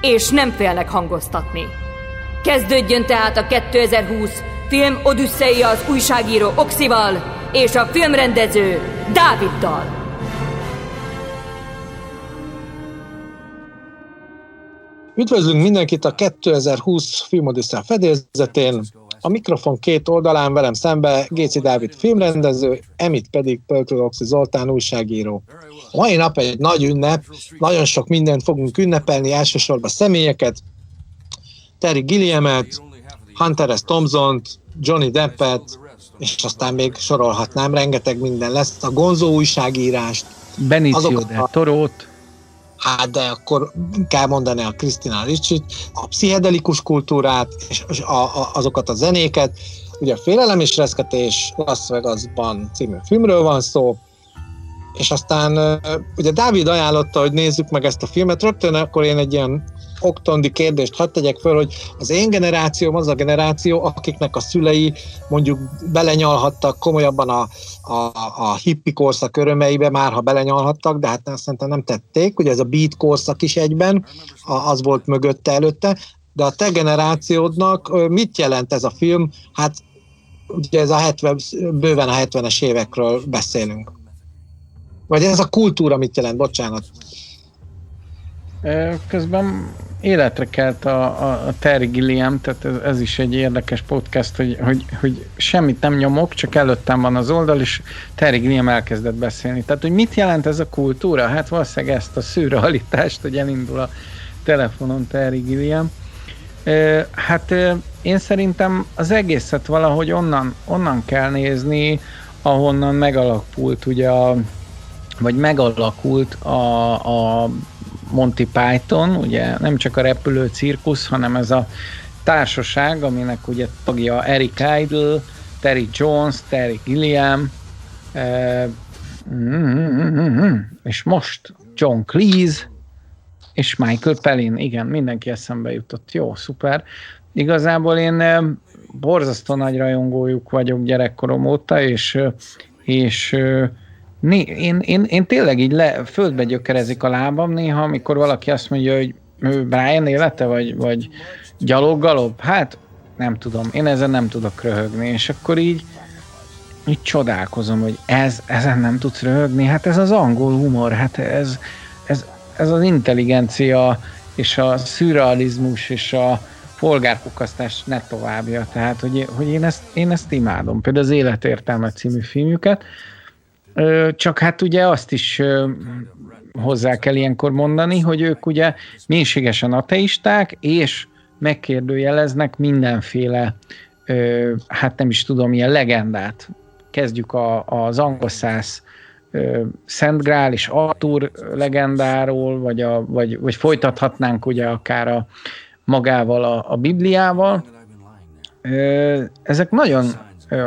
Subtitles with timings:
[0.00, 1.62] és nem félnek hangoztatni.
[2.42, 8.80] Kezdődjön tehát a 2020 film Odüsszeia az újságíró Oxival és a filmrendező
[9.12, 9.96] Dáviddal.
[15.14, 18.82] Üdvözlünk mindenkit a 2020 Filmodissza fedélzetén.
[19.28, 25.42] A mikrofon két oldalán velem szembe Géci Dávid filmrendező, Emit pedig Pöltőroxi Zoltán újságíró.
[25.92, 27.24] A mai nap egy nagy ünnep,
[27.58, 30.58] nagyon sok mindent fogunk ünnepelni, elsősorban személyeket,
[31.78, 32.82] Terry Gilliamet,
[33.34, 33.82] Hunter S.
[33.82, 34.42] thompson
[34.80, 35.78] Johnny Deppet,
[36.18, 38.82] és aztán még sorolhatnám, rengeteg minden lesz.
[38.82, 40.26] A Gonzó újságírást,
[40.68, 42.08] Benicio del Torót,
[42.78, 43.72] hát de akkor
[44.08, 49.58] kell mondani a Krisztina Ricsit, a pszichedelikus kultúrát, és a, a, azokat a zenéket.
[50.00, 53.96] Ugye a Félelem és Reszketés Las Vegasban című filmről van szó,
[54.98, 55.80] és aztán
[56.16, 59.64] ugye Dávid ajánlotta, hogy nézzük meg ezt a filmet, rögtön akkor én egy ilyen
[60.00, 64.92] oktondi kérdést hadd tegyek föl, hogy az én generációm az a generáció, akiknek a szülei
[65.28, 65.58] mondjuk
[65.92, 67.48] belenyalhattak komolyabban a,
[67.82, 72.58] a, a hippi korszak örömeibe, már ha belenyalhattak, de hát szerintem nem tették, ugye ez
[72.58, 74.04] a beat korszak is egyben,
[74.46, 75.98] az volt mögötte előtte,
[76.32, 79.30] de a te generációdnak mit jelent ez a film?
[79.52, 79.74] Hát
[80.48, 81.38] ugye ez a 70,
[81.72, 83.92] bőven a 70-es évekről beszélünk.
[85.06, 86.36] Vagy ez a kultúra mit jelent?
[86.36, 86.84] Bocsánat.
[89.08, 89.68] Közben
[90.00, 94.58] életre kelt a, a, a Terry Gilliam, tehát ez, ez is egy érdekes podcast, hogy,
[94.60, 97.82] hogy, hogy semmit nem nyomok, csak előttem van az oldal, és
[98.14, 99.62] Terry Gilliam elkezdett beszélni.
[99.62, 101.26] Tehát, hogy mit jelent ez a kultúra?
[101.26, 103.90] Hát valószínűleg ezt a szürrealitást, hogy elindul a
[104.44, 105.90] telefonon Terry Gilliam.
[107.10, 107.54] Hát
[108.02, 112.00] én szerintem az egészet valahogy onnan, onnan kell nézni,
[112.42, 114.36] ahonnan megalakult ugye a,
[115.18, 117.50] vagy megalakult a, a
[118.10, 121.68] Monty Python, ugye nem csak a repülő cirkusz, hanem ez a
[122.22, 125.22] társaság, aminek ugye tagja Eric Idle,
[125.60, 127.50] Terry Jones, Terry Gilliam,
[128.12, 128.68] eh,
[130.82, 132.70] és most John Cleese,
[133.52, 136.12] és Michael Pellin, igen, mindenki eszembe jutott.
[136.12, 136.84] Jó, szuper.
[137.32, 138.42] Igazából én eh,
[138.92, 142.18] borzasztó nagy rajongójuk vagyok gyerekkorom óta, és,
[142.82, 143.36] és
[144.20, 148.70] Né, én, én, én tényleg így le, földbe gyökerezik a lábam néha, amikor valaki azt
[148.70, 149.14] mondja, hogy
[149.64, 151.08] Brian élete, vagy, vagy
[151.58, 152.40] gyaloggalobb.
[152.40, 152.78] Hát
[153.16, 155.84] nem tudom, én ezen nem tudok röhögni, és akkor így,
[156.86, 161.58] így csodálkozom, hogy ez, ezen nem tudsz röhögni, hát ez az angol humor, hát ez,
[162.06, 162.24] ez,
[162.56, 164.00] ez az intelligencia,
[164.34, 166.40] és a szürrealizmus, és a
[166.78, 168.66] polgárpukasztás ne továbbja.
[168.72, 170.80] Tehát, hogy, hogy én, ezt, én ezt imádom.
[170.80, 172.84] Például az Életértelme című filmjüket,
[174.16, 175.42] csak hát ugye azt is
[176.52, 178.74] hozzá kell ilyenkor mondani, hogy ők ugye
[179.06, 181.06] mélységesen ateisták, és
[181.38, 183.56] megkérdőjeleznek mindenféle,
[184.66, 186.48] hát nem is tudom, ilyen legendát.
[186.90, 188.82] Kezdjük a, az angol száz
[189.84, 195.26] Szent Grál és Arthur legendáról, vagy, a, vagy, vagy folytathatnánk ugye akár a,
[195.84, 197.64] magával a, a Bibliával.
[199.42, 200.06] Ezek nagyon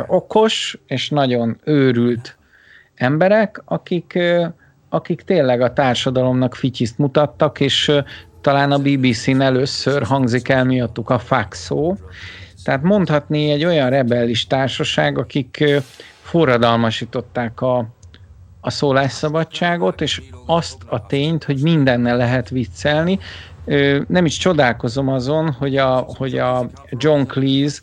[0.06, 2.36] okos és nagyon őrült
[3.02, 4.18] emberek, akik,
[4.88, 7.92] akik tényleg a társadalomnak fityiszt mutattak, és
[8.40, 11.96] talán a BBC-n először hangzik el miattuk a fax szó.
[12.64, 15.64] Tehát mondhatni egy olyan rebellis társaság, akik
[16.22, 17.86] forradalmasították a,
[18.60, 23.18] a szólásszabadságot, és azt a tényt, hogy mindennel lehet viccelni.
[24.08, 27.80] Nem is csodálkozom azon, hogy a, hogy a John Cleese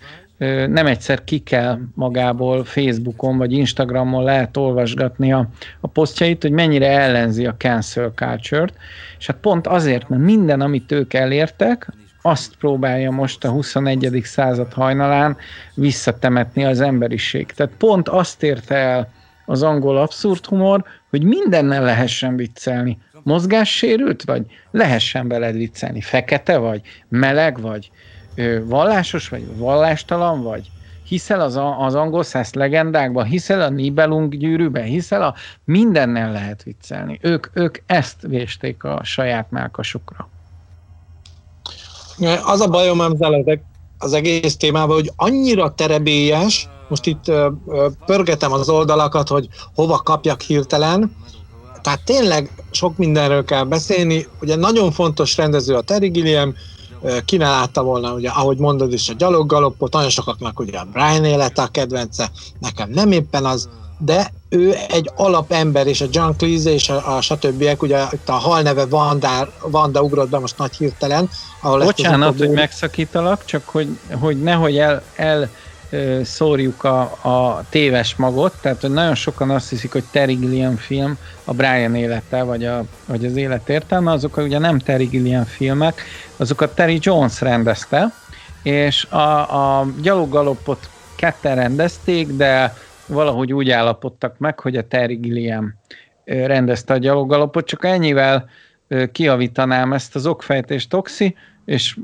[0.68, 5.48] nem egyszer ki kell magából Facebookon vagy Instagramon lehet olvasgatni a,
[5.80, 8.74] a posztjait, hogy mennyire ellenzi a cancel culture-t,
[9.20, 11.92] és hát pont azért, mert minden, amit ők elértek,
[12.22, 14.22] azt próbálja most a 21.
[14.24, 15.38] század hajnalán
[15.74, 17.52] visszatemetni az emberiség.
[17.52, 19.12] Tehát pont azt érte el
[19.46, 22.98] az angol abszurd humor, hogy mindennel lehessen viccelni.
[23.24, 24.46] Mozgássérült vagy?
[24.72, 26.02] Lehessen veled viccelni.
[26.02, 26.82] Fekete vagy?
[27.10, 27.92] Meleg vagy?
[28.66, 30.72] Vallásos vagy, vallástalan vagy,
[31.04, 37.20] hiszel az, az angol száz legendákban, hiszel a Nibelung gyűrűben, hiszel a mindennel lehet viccelni.
[37.22, 40.30] Ők, ők ezt vésték a saját melkasukra.
[42.46, 43.60] Az a bajom ezzel
[43.98, 47.32] az egész témában, hogy annyira terebélyes, most itt
[48.06, 51.16] pörgetem az oldalakat, hogy hova kapjak hirtelen,
[51.82, 54.26] tehát tényleg sok mindenről kell beszélni.
[54.42, 56.56] Ugye nagyon fontos rendező a Terry Gilliam,
[57.38, 61.68] látta volna, ugye, ahogy mondod is, a gyaloggaloppot, nagyon sokaknak ugye a Brian élete a
[61.68, 67.16] kedvence, nekem nem éppen az, de ő egy alapember, és a John Cleese és a,
[67.16, 67.78] a stb.
[67.80, 71.30] ugye itt a hal neve Vanda, Vanda ugrott be most nagy hirtelen.
[71.62, 75.50] Ahol Bocsánat, hogy megszakítalak, csak hogy, hogy nehogy el, el
[76.24, 81.18] szórjuk a, a téves magot, tehát hogy nagyon sokan azt hiszik, hogy Terry Gilliam film
[81.44, 86.02] a Brian élete, vagy, a, vagy az élet értelme, azok ugye nem Terry Gilliam filmek,
[86.38, 88.14] azokat Terry Jones rendezte,
[88.64, 92.74] és a, a gyalogalopot ketten rendezték, de
[93.06, 95.74] valahogy úgy állapodtak meg, hogy a Terry Gilliam
[96.26, 98.50] rendezte a gyalogalopot, csak ennyivel
[99.12, 101.98] kiavítanám ezt az okfejtést, Toxi, és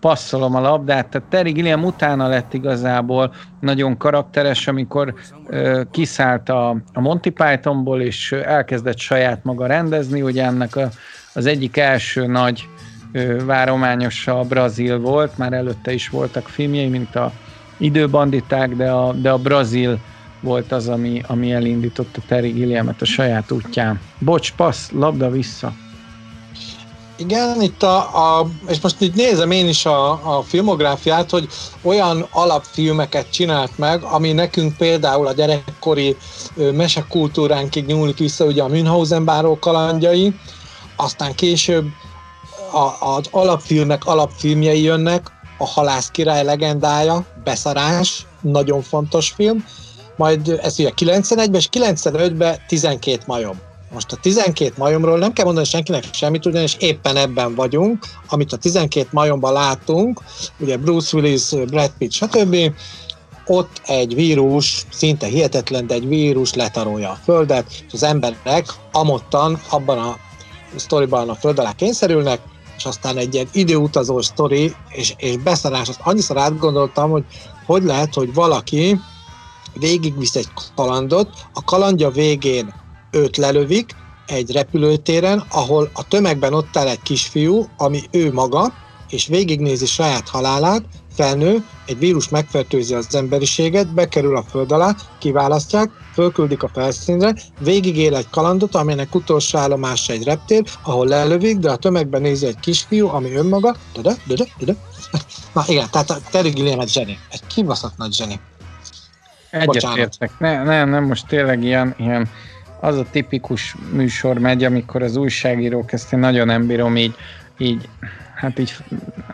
[0.00, 5.14] passzolom a labdát, tehát Terry Gilliam utána lett igazából nagyon karakteres, amikor
[5.46, 10.88] ö, kiszállt a, a Monty Pythonból, és elkezdett saját maga rendezni, ugye ennek a,
[11.34, 12.68] az egyik első nagy
[13.12, 17.32] ö, várományosa a Brazil volt, már előtte is voltak filmjei, mint a
[17.78, 19.98] Időbanditák, de a, de a Brazil
[20.40, 24.00] volt az, ami, ami elindította Terry Gilliamet a saját útján.
[24.18, 25.72] Bocs, passz, labda vissza.
[27.18, 31.48] Igen, itt a, a, és most így nézem én is a, a filmográfiát, hogy
[31.82, 36.16] olyan alapfilmeket csinált meg, ami nekünk például a gyerekkori
[36.54, 40.34] mesekultúránkig nyúlik vissza, ugye a Münchhausen báró kalandjai,
[40.96, 41.86] aztán később
[42.72, 49.64] a, az alapfilmek alapfilmjei jönnek, a Halász király legendája, Beszarás, nagyon fontos film,
[50.16, 53.65] majd ez ugye 91-ben, és 95-ben 12 majom.
[53.92, 58.56] Most a 12 majomról nem kell mondani senkinek semmit, ugyanis éppen ebben vagyunk, amit a
[58.56, 60.20] 12 majomban látunk,
[60.58, 62.56] ugye Bruce Willis, Brad Pitt, stb.,
[63.46, 69.60] ott egy vírus, szinte hihetetlen, de egy vírus letarolja a Földet, és az emberek amottan
[69.70, 70.16] abban a
[70.76, 72.40] sztoriban a föld alá kényszerülnek,
[72.76, 77.24] és aztán egy ilyen időutazó sztori, és, és beszarás, azt annyiszor átgondoltam, hogy
[77.66, 79.00] hogy lehet, hogy valaki
[79.72, 82.74] végigvisz egy kalandot, a kalandja végén
[83.16, 83.94] őt lelövik
[84.26, 88.72] egy repülőtéren, ahol a tömegben ott áll egy kisfiú, ami ő maga,
[89.08, 90.82] és végignézi saját halálát,
[91.14, 98.16] felnő, egy vírus megfertőzi az emberiséget, bekerül a föld alá, kiválasztják, fölküldik a felszínre, végigél
[98.16, 103.08] egy kalandot, aminek utolsó állomása egy reptér, ahol lelövik, de a tömegben nézi egy kisfiú,
[103.08, 104.74] ami önmaga, de de de
[105.54, 108.40] Na igen, tehát a Terry Gilliam egy zseni, egy kibaszott nagy zseni.
[109.50, 112.28] Egyetértek, ne, ne, nem most tényleg ilyen, ilyen
[112.80, 117.14] az a tipikus műsor megy, amikor az újságírók ezt én nagyon nem bírom így,
[117.58, 117.88] így
[118.34, 118.76] hát így,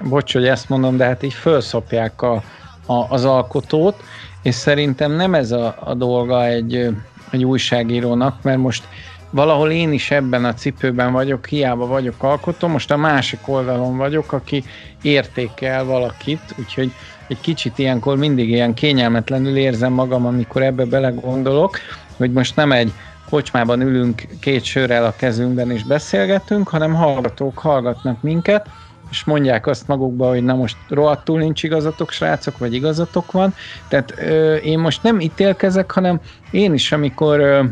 [0.09, 2.43] bocs, hogy ezt mondom, de hát így felszopják a,
[2.87, 4.03] a, az alkotót,
[4.43, 6.89] és szerintem nem ez a, a dolga egy,
[7.31, 8.85] egy újságírónak, mert most
[9.31, 14.33] valahol én is ebben a cipőben vagyok, hiába vagyok alkotó, most a másik oldalon vagyok,
[14.33, 14.65] aki
[15.03, 16.93] értékel valakit, úgyhogy
[17.29, 21.79] egy kicsit ilyenkor mindig ilyen kényelmetlenül érzem magam, amikor ebbe belegondolok,
[22.17, 22.93] hogy most nem egy
[23.33, 28.69] kocsmában ülünk két sörrel a kezünkben és beszélgetünk, hanem hallgatók hallgatnak minket,
[29.11, 33.55] és mondják azt magukba, hogy na most rohadtul nincs igazatok, srácok, vagy igazatok van.
[33.89, 36.21] Tehát ö, én most nem ítélkezek, hanem
[36.51, 37.65] én is, amikor ö,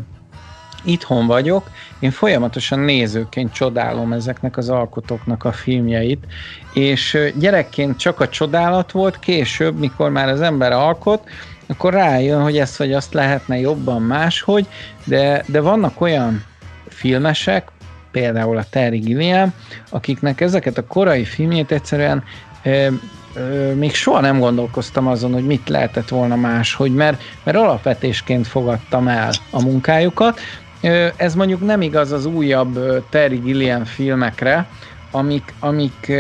[0.85, 6.27] itthon vagyok, én folyamatosan nézőként csodálom ezeknek az alkotóknak a filmjeit,
[6.73, 11.29] és gyerekként csak a csodálat volt, később, mikor már az ember alkot,
[11.71, 14.67] akkor rájön, hogy ezt vagy azt lehetne jobban máshogy,
[15.05, 16.45] de, de vannak olyan
[16.89, 17.69] filmesek,
[18.11, 19.53] például a Terry Gilliam,
[19.91, 22.25] akiknek ezeket a korai filmjét egyszerűen
[22.63, 22.87] ö,
[23.35, 29.09] ö, még soha nem gondolkoztam azon, hogy mit lehetett volna máshogy, mert, mert alapvetésként fogadtam
[29.09, 30.41] el a munkájukat.
[30.83, 34.69] Ö, ez mondjuk nem igaz az újabb Terry Gilliam filmekre,
[35.11, 36.13] amik, amik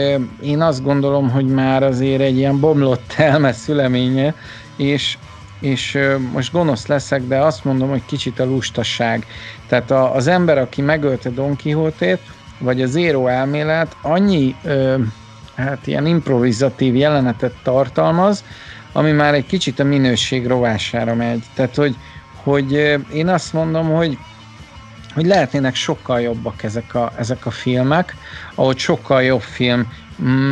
[0.42, 4.34] én azt gondolom, hogy már azért egy ilyen bomlott elme szüleménye,
[4.76, 5.18] és,
[5.60, 5.98] és
[6.32, 9.26] most gonosz leszek, de azt mondom, hogy kicsit a lustaság.
[9.66, 12.20] Tehát a, az ember, aki megölte Don Quixote-t,
[12.58, 14.56] vagy a zéró elmélet annyi
[15.54, 18.44] hát ilyen improvizatív jelenetet tartalmaz,
[18.92, 21.42] ami már egy kicsit a minőség rovására megy.
[21.54, 21.96] Tehát, hogy,
[22.42, 22.72] hogy
[23.12, 24.18] én azt mondom, hogy
[25.14, 28.16] hogy lehetnének sokkal jobbak ezek a, ezek a filmek,
[28.54, 29.92] ahogy sokkal jobb film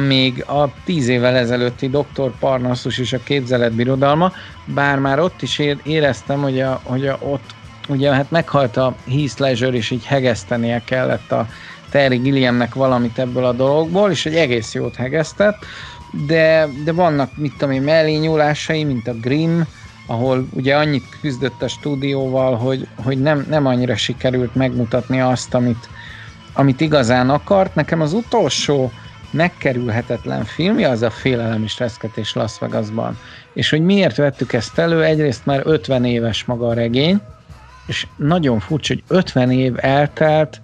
[0.06, 2.30] még a tíz évvel ezelőtti Dr.
[2.38, 4.32] Parnassus és a képzeletbirodalma,
[4.64, 7.54] bár már ott is éreztem, hogy, a, hogy a, ott
[7.88, 11.46] ugye hát meghalt a Heath Ledger, és így hegesztenie kellett a
[11.90, 15.64] Terry Gilliamnek valamit ebből a dologból, és egy egész jót hegesztett,
[16.26, 19.60] de, de vannak, mit tudom én, mellényúlásai, mint a Grimm,
[20.06, 25.88] ahol ugye annyit küzdött a stúdióval, hogy, hogy nem, nem annyira sikerült megmutatni azt, amit,
[26.52, 27.75] amit igazán akart.
[27.75, 28.92] Nekem az utolsó
[29.30, 33.18] megkerülhetetlen filmje az a Félelem és Reszketés Las Vegasban.
[33.52, 35.04] És hogy miért vettük ezt elő?
[35.04, 37.20] Egyrészt már 50 éves maga a regény,
[37.87, 40.61] és nagyon furcsa, hogy 50 év eltelt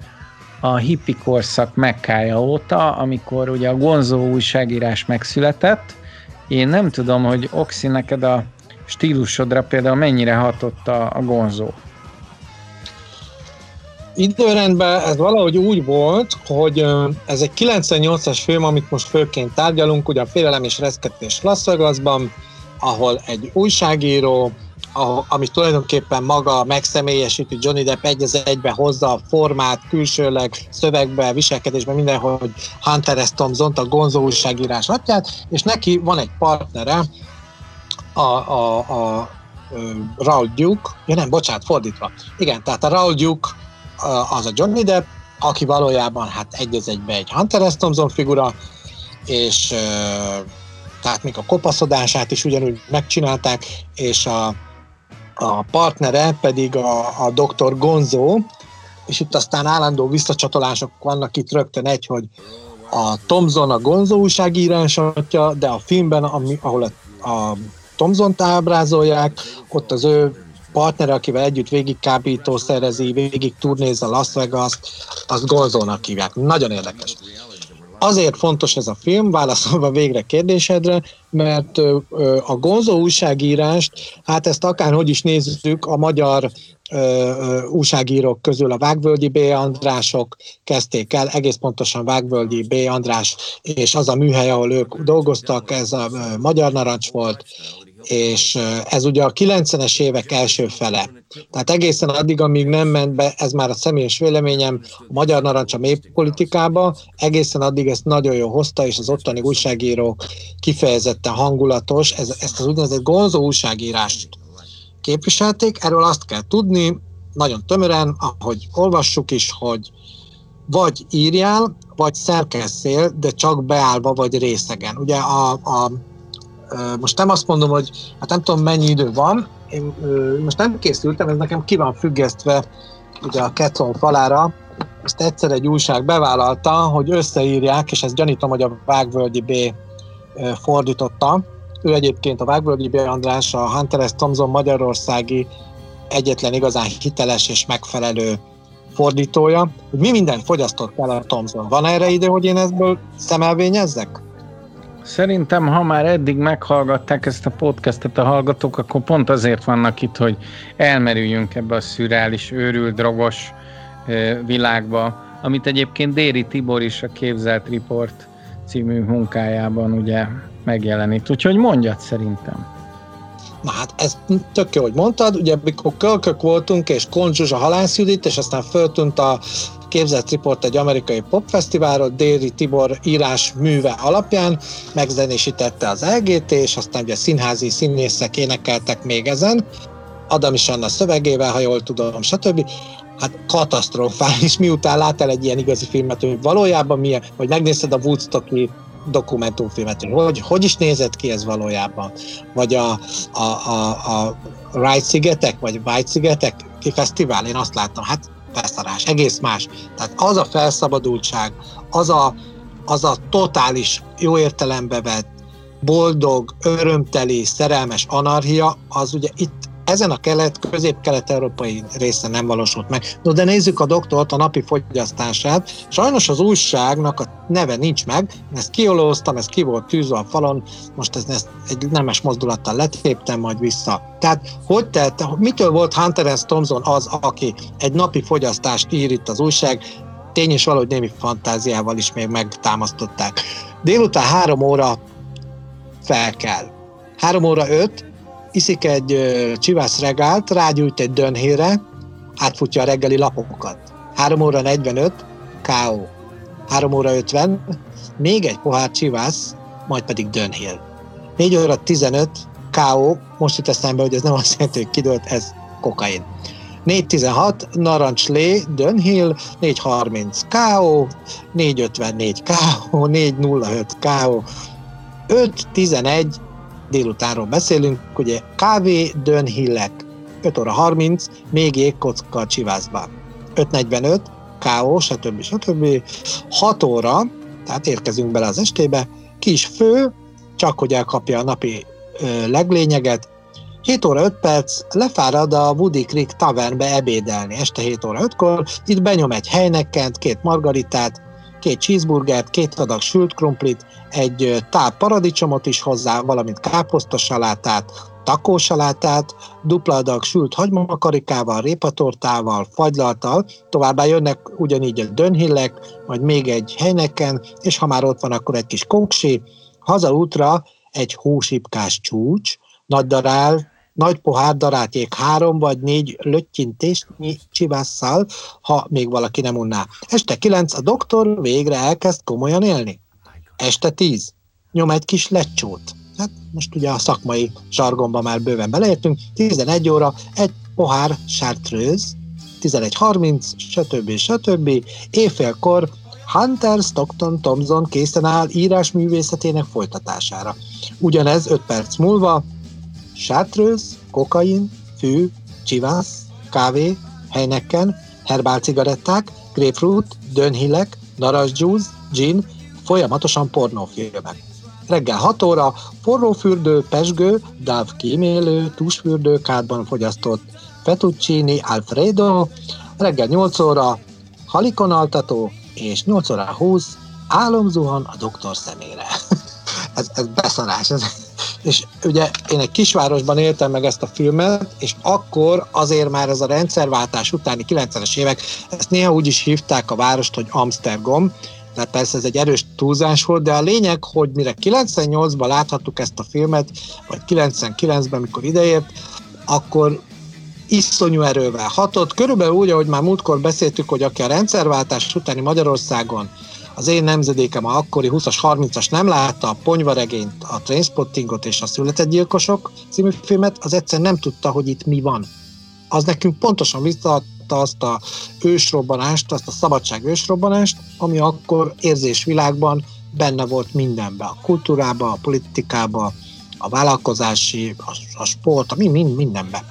[0.61, 5.95] a hippi korszak mekkája óta, amikor ugye a Gonzó újságírás megszületett.
[6.49, 8.45] Én nem tudom, hogy Oxi, neked a
[8.85, 11.71] stílusodra például mennyire hatott a, a Gonzó?
[14.15, 16.87] Időrendben ez valahogy úgy volt, hogy
[17.27, 22.33] ez egy 98-as film, amit most főként tárgyalunk, ugye a Félelem és Reszketés Las Vegasban,
[22.79, 24.53] ahol egy újságíró,
[25.29, 31.93] ami tulajdonképpen maga megszemélyesíti Johnny Depp egy az egybe hozza a formát, külsőleg, szövegbe, viselkedésbe,
[31.93, 33.31] mindenhol, hogy Hunter S.
[33.31, 37.05] Thompson, a gonzó újságírás atyát, és neki van egy partnere,
[38.13, 39.31] a, a, a
[40.17, 42.11] Raul Duke, ja nem, bocsánat, fordítva.
[42.37, 43.49] Igen, tehát a Raul Duke
[44.31, 45.05] az a Johnny Depp,
[45.39, 47.77] aki valójában hát egy az egybe egy Hunter S.
[47.77, 48.55] Thompson figura,
[49.27, 49.75] és
[51.03, 54.47] tehát még a kopaszodását is ugyanúgy megcsinálták, és a,
[55.35, 57.79] a partnere pedig a, a Dr.
[57.79, 58.39] Gonzo,
[59.07, 62.25] és itt aztán állandó visszacsatolások vannak itt rögtön egy, hogy
[62.91, 67.57] a Thompson a Gonzo újságírásatja, de a filmben, ami, ahol a, a
[67.97, 70.45] Thompson-t ábrázolják, ott az ő
[70.75, 74.79] partnere, akivel együtt végig kábítószerezi, végig turnéz a Las Vegas,
[75.27, 76.35] azt Gonzónak hívják.
[76.35, 77.17] Nagyon érdekes.
[77.99, 81.79] Azért fontos ez a film, válaszolva végre kérdésedre, mert
[82.47, 83.93] a Gonzó újságírást,
[84.25, 86.51] hát ezt akárhogy is nézzük, a magyar
[87.71, 89.37] újságírók közül a Vágvölgyi B.
[89.37, 92.75] Andrások kezdték el, egész pontosan Vágvölgyi B.
[92.89, 97.45] András, és az a műhely, ahol ők dolgoztak, ez a Magyar Narancs volt,
[98.05, 101.11] és ez ugye a 90-es évek első fele.
[101.51, 105.75] Tehát egészen addig, amíg nem ment be, ez már a személyes véleményem, a Magyar Narancs
[105.75, 110.25] a mély politikába, egészen addig ezt nagyon jó hozta, és az ottani újságírók
[110.61, 114.29] kifejezetten hangulatos, ez, ezt az úgynevezett gonzó újságírást
[115.01, 116.99] képviselték, erről azt kell tudni,
[117.33, 119.91] nagyon tömören, ahogy olvassuk is, hogy
[120.67, 124.97] vagy írjál, vagy szerkesszél, de csak beállva vagy részegen.
[124.97, 125.91] Ugye a, a
[127.01, 127.91] most nem azt mondom, hogy
[128.21, 129.95] hát nem tudom mennyi idő van, én
[130.45, 132.65] most nem készültem, ez nekem ki van függesztve
[133.23, 134.53] ugye a Ketzon falára,
[135.03, 139.53] ezt egyszer egy újság bevállalta, hogy összeírják, és ezt gyanítom, hogy a Vágvölgyi B
[140.63, 141.41] fordította.
[141.83, 144.13] Ő egyébként a Vágvölgyi B András, a Hunter S.
[144.13, 145.47] Thompson magyarországi
[146.09, 148.35] egyetlen igazán hiteles és megfelelő
[148.95, 151.69] fordítója, mi mindent fogyasztott el a Thompson.
[151.69, 154.21] Van erre idő, hogy én ebből szemelvényezzek?
[155.05, 160.17] Szerintem, ha már eddig meghallgatták ezt a podcastet a hallgatók, akkor pont azért vannak itt,
[160.17, 160.37] hogy
[160.77, 163.53] elmerüljünk ebbe a szürreális, őrült, drogos
[164.47, 168.29] világba, amit egyébként Déri Tibor is a Képzelt Report
[168.67, 170.27] című munkájában ugye
[170.65, 171.31] megjelenít.
[171.31, 172.67] Úgyhogy mondjad szerintem.
[173.63, 174.19] Na hát ez
[174.53, 178.63] tök jó, hogy mondtad, ugye amikor kölkök voltunk, és Konzsuzs a Halász Judit, és aztán
[178.63, 179.41] föltűnt a
[179.95, 184.59] képzett riport egy amerikai popfesztiválról, Déri Tibor írás műve alapján
[184.93, 189.65] megzenésítette az LGT, és aztán ugye színházi színészek énekeltek még ezen,
[190.29, 192.71] Adam is Anna szövegével, ha jól tudom, stb.
[193.19, 198.71] Hát katasztrofális, miután láttál egy ilyen igazi filmet, hogy valójában milyen, hogy megnézted a Woodstocki
[199.11, 202.13] dokumentumfilmet, hogy hogy, hogy is nézett ki ez valójában,
[202.55, 202.91] vagy a,
[203.33, 204.37] a, a, a
[204.73, 209.69] Wright szigetek, vagy White szigetek ki fesztivál, én azt láttam, hát felszarás, egész más.
[209.97, 211.53] Tehát az a felszabadultság,
[211.91, 212.35] az a,
[212.85, 215.29] az a totális, jó értelembe vett,
[215.81, 223.03] boldog, örömteli, szerelmes anarchia, az ugye itt ezen a kelet, közép-kelet-európai részen nem valósult meg.
[223.23, 225.87] No, de nézzük a doktort, a napi fogyasztását.
[225.89, 230.63] Sajnos az újságnak a neve nincs meg, ezt kiolóztam, ez ki volt tűzve a falon,
[230.97, 234.03] most ezt, ezt egy nemes mozdulattal letéptem, majd vissza.
[234.19, 236.43] Tehát hogy telt, mitől volt Hunter S.
[236.43, 239.83] Thompson az, aki egy napi fogyasztást ír itt az újság,
[240.33, 243.41] tény és valahogy némi fantáziával is még megtámasztották.
[243.83, 244.99] Délután három óra
[246.03, 246.65] fel kell.
[247.17, 248.05] Három óra öt,
[248.55, 249.19] iszik egy
[249.59, 251.83] csivász regált, rágyújt egy dönhére,
[252.37, 253.79] átfutja a reggeli lapokat.
[254.15, 255.13] 3 óra 45,
[255.63, 256.07] K.O.
[256.69, 257.65] 3 óra 50,
[258.17, 259.55] még egy pohár csivász,
[259.89, 260.81] majd pedig dönhél.
[261.37, 262.31] 4 óra 15,
[262.71, 263.15] K.O.
[263.39, 266.23] Most jut eszembe, hogy ez nem azt jelenti, hogy kidőlt, ez kokain.
[266.85, 271.07] 416 Narancslé, Dönhill, 430 KO,
[271.53, 274.43] 454 KO, 405 KO,
[275.27, 276.37] 511
[276.95, 279.93] délutánról beszélünk, ugye kávé, Dönhillek,
[280.43, 283.09] 5 óra 30, még jégkocka csivászban.
[283.55, 284.21] 5.45,
[284.61, 285.43] KO, stb.
[285.43, 286.03] stb.
[286.51, 287.21] 6 óra,
[287.67, 289.09] tehát érkezünk bele az estébe,
[289.39, 290.13] kis fő,
[290.57, 291.87] csak hogy elkapja a napi
[292.21, 293.29] ö, leglényeget,
[293.83, 299.03] 7 óra 5 perc, lefárad a Woody Creek Tavernbe ebédelni este 7 óra 5-kor, itt
[299.03, 301.23] benyom egy helynekent, két margaritát,
[301.65, 307.93] két cheeseburgert, két adag sült krumplit, egy táp paradicsomot is hozzá, valamint káposztasalátát,
[308.25, 315.73] takósalátát, dupla adag sült hagymamakarikával, répatortával, fagylaltal, továbbá jönnek ugyanígy a dönhillek,
[316.07, 319.43] majd még egy helyneken, és ha már ott van, akkor egy kis koksi,
[319.79, 322.57] hazaútra egy hósipkás csúcs,
[322.87, 328.27] nagy darál, nagy pohár darátjék három vagy négy löttyintésnyi csivásszal,
[328.61, 329.87] ha még valaki nem unná.
[330.01, 333.01] Este kilenc a doktor végre elkezd komolyan élni.
[333.57, 334.33] Este tíz.
[334.73, 335.95] Nyom egy kis lecsót.
[336.19, 339.19] Hát most ugye a szakmai zsargonba már bőven beleértünk.
[339.35, 342.17] 11 óra egy pohár sártrőz,
[342.63, 344.11] 11.30, stb.
[344.17, 344.85] stb.
[345.11, 345.91] Éjfélkor
[346.33, 350.57] Hunter Stockton Thompson készen áll írásművészetének folytatására.
[350.99, 352.45] Ugyanez 5 perc múlva
[353.15, 355.29] sátrőz, kokain, fű,
[355.65, 356.97] csivász, kávé,
[357.31, 362.47] helyneken, herbál cigaretták, grapefruit, dönhillek, narancsjuice, gin,
[362.85, 364.43] folyamatosan pornófilmek.
[364.89, 370.43] Reggel 6 óra forrófürdő, pesgő, dáv kímélő, tusfürdő, kádban fogyasztott
[370.85, 372.49] fettuccini, alfredo,
[372.99, 373.99] reggel 8 óra
[374.47, 379.07] halikonaltató, és 8 óra 20 álomzuhan a doktor szemére.
[379.97, 381.03] ez, ez beszarás, ez,
[381.65, 386.41] és ugye én egy kisvárosban éltem meg ezt a filmet, és akkor azért már ez
[386.41, 391.33] a rendszerváltás utáni 90-es évek, ezt néha úgy is hívták a várost, hogy Amsterdam,
[391.75, 396.19] tehát persze ez egy erős túlzás volt, de a lényeg, hogy mire 98-ban láthattuk ezt
[396.19, 396.71] a filmet,
[397.09, 398.93] vagy 99-ben, mikor ideért,
[399.45, 400.01] akkor
[400.69, 402.15] iszonyú erővel hatott.
[402.15, 406.29] Körülbelül úgy, ahogy már múltkor beszéltük, hogy aki a rendszerváltás utáni Magyarországon
[406.75, 411.67] az én nemzedékem, a akkori 20-as, 30-as nem látta a ponyvaregényt, a Trainspottingot és a
[411.67, 415.27] Született Gyilkosok című filmet, az egyszer nem tudta, hogy itt mi van.
[415.89, 418.01] Az nekünk pontosan visszaadta azt a
[418.43, 424.29] ősrobbanást, azt a szabadság ősrobbanást, ami akkor érzésvilágban benne volt mindenben.
[424.29, 426.13] A kultúrába, a politikába,
[426.59, 429.63] a vállalkozási, a, a sport, a mi, mind, mindenben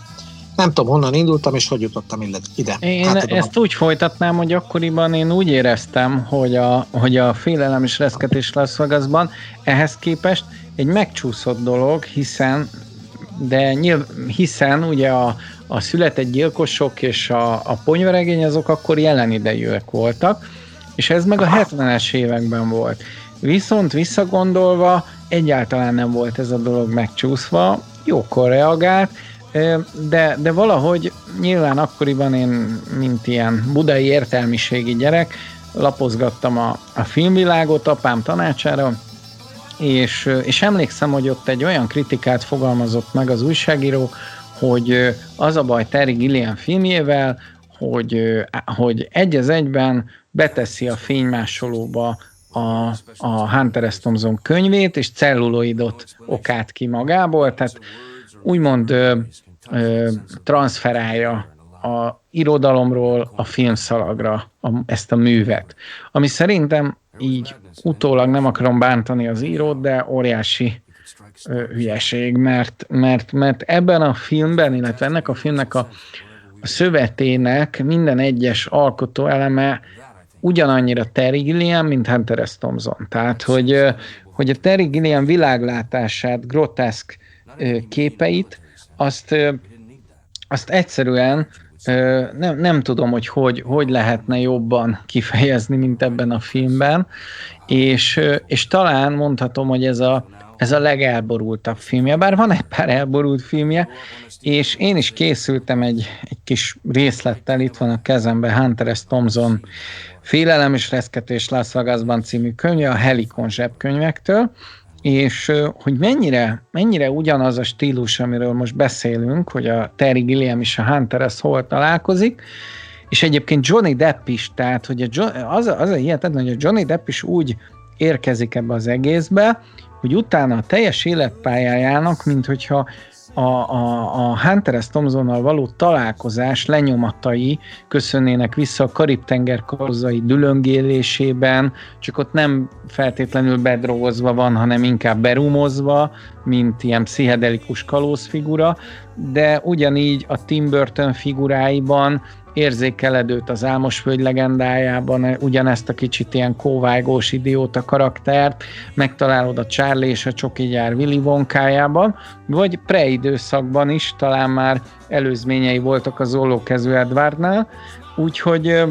[0.56, 2.22] nem tudom, honnan indultam, és hogy jutottam
[2.56, 2.76] ide.
[2.80, 7.84] Én hát, ezt úgy folytatnám, hogy akkoriban én úgy éreztem, hogy a, hogy a félelem
[7.84, 9.30] és reszketés Las Vegasban
[9.64, 10.44] ehhez képest
[10.76, 12.70] egy megcsúszott dolog, hiszen
[13.38, 15.36] de nyilv, hiszen ugye a,
[15.68, 20.50] a született gyilkosok és a, a ponyvaregény azok akkor jelen idejűek voltak,
[20.96, 23.04] és ez meg a 70-es években volt.
[23.40, 29.12] Viszont visszagondolva egyáltalán nem volt ez a dolog megcsúszva, jókor reagált,
[30.10, 35.34] de, de valahogy nyilván akkoriban én, mint ilyen budai értelmiségi gyerek,
[35.74, 38.94] lapozgattam a, a filmvilágot apám tanácsára,
[39.78, 44.10] és, és emlékszem, hogy ott egy olyan kritikát fogalmazott meg az újságíró,
[44.60, 47.40] hogy az a baj Terry Gilliam filmjével,
[47.78, 52.18] hogy, hogy egy az egyben beteszi a fénymásolóba
[52.52, 52.60] a,
[53.18, 54.00] a Hunter S.
[54.00, 57.80] Thompson könyvét, és celluloidot okát ki magából, tehát
[58.44, 59.18] úgymond ö,
[59.72, 60.10] ö,
[60.44, 61.32] transferálja
[61.82, 65.76] a irodalomról a filmszalagra a, ezt a művet.
[66.12, 70.82] Ami szerintem így utólag nem akarom bántani az írót, de óriási
[71.46, 75.90] ö, hülyeség, mert, mert, mert ebben a filmben, illetve ennek a filmnek a,
[76.62, 79.82] a szövetének minden egyes alkotó eleme
[80.40, 82.58] ugyanannyira Terry Gilliam, mint Hunter S.
[82.58, 83.08] Thompson.
[83.10, 83.84] Tehát, hogy,
[84.32, 87.18] hogy a Terry Gilliam világlátását, groteszk
[87.90, 88.60] képeit,
[88.98, 89.36] azt,
[90.48, 91.48] azt egyszerűen
[92.38, 97.08] nem, nem tudom, hogy, hogy hogy lehetne jobban kifejezni, mint ebben a filmben,
[97.68, 100.26] és, és talán mondhatom, hogy ez a,
[100.58, 103.88] ez a legelborultabb filmje, bár van egy pár elborult filmje,
[104.42, 109.04] és én is készültem egy, egy kis részlettel, itt van a kezemben Hunter S.
[109.06, 109.62] Thompson
[110.22, 114.52] Félelem és reszketés Las Vegasban című könyve a Helikon zsebkönyvektől,
[115.04, 120.78] és hogy mennyire, mennyire ugyanaz a stílus, amiről most beszélünk, hogy a Terry Gilliam és
[120.78, 121.40] a Hunter S.
[121.40, 122.42] hol találkozik,
[123.10, 126.52] és egyébként Johnny Depp is, tehát hogy a John, az, a, az a hihetetlen, hogy
[126.52, 127.56] a Johnny Depp is úgy
[127.98, 129.62] érkezik ebbe az egészbe,
[130.00, 132.90] hogy utána a teljes életpályájának, mint hogyha
[133.34, 134.88] a, a, a Hunter S.
[134.88, 144.34] Thompsonnal való találkozás lenyomatai köszönnének vissza a Karib-tenger karzai dülöngélésében, csak ott nem feltétlenül bedrogozva
[144.34, 146.12] van, hanem inkább berumozva,
[146.44, 148.78] mint ilyen pszichedelikus kalózfigura,
[149.16, 152.22] de ugyanígy a Tim Burton figuráiban
[152.54, 158.64] érzékeledőt az Álmosföld legendájában, ugyanezt a kicsit ilyen kóvájgós idióta karaktert,
[158.94, 162.16] megtalálod a Charlie és a Csoki gyár Willy Wonkájában,
[162.48, 167.68] vagy preidőszakban is talán már előzményei voltak az ollókezű Edwardnál,
[168.16, 168.84] úgyhogy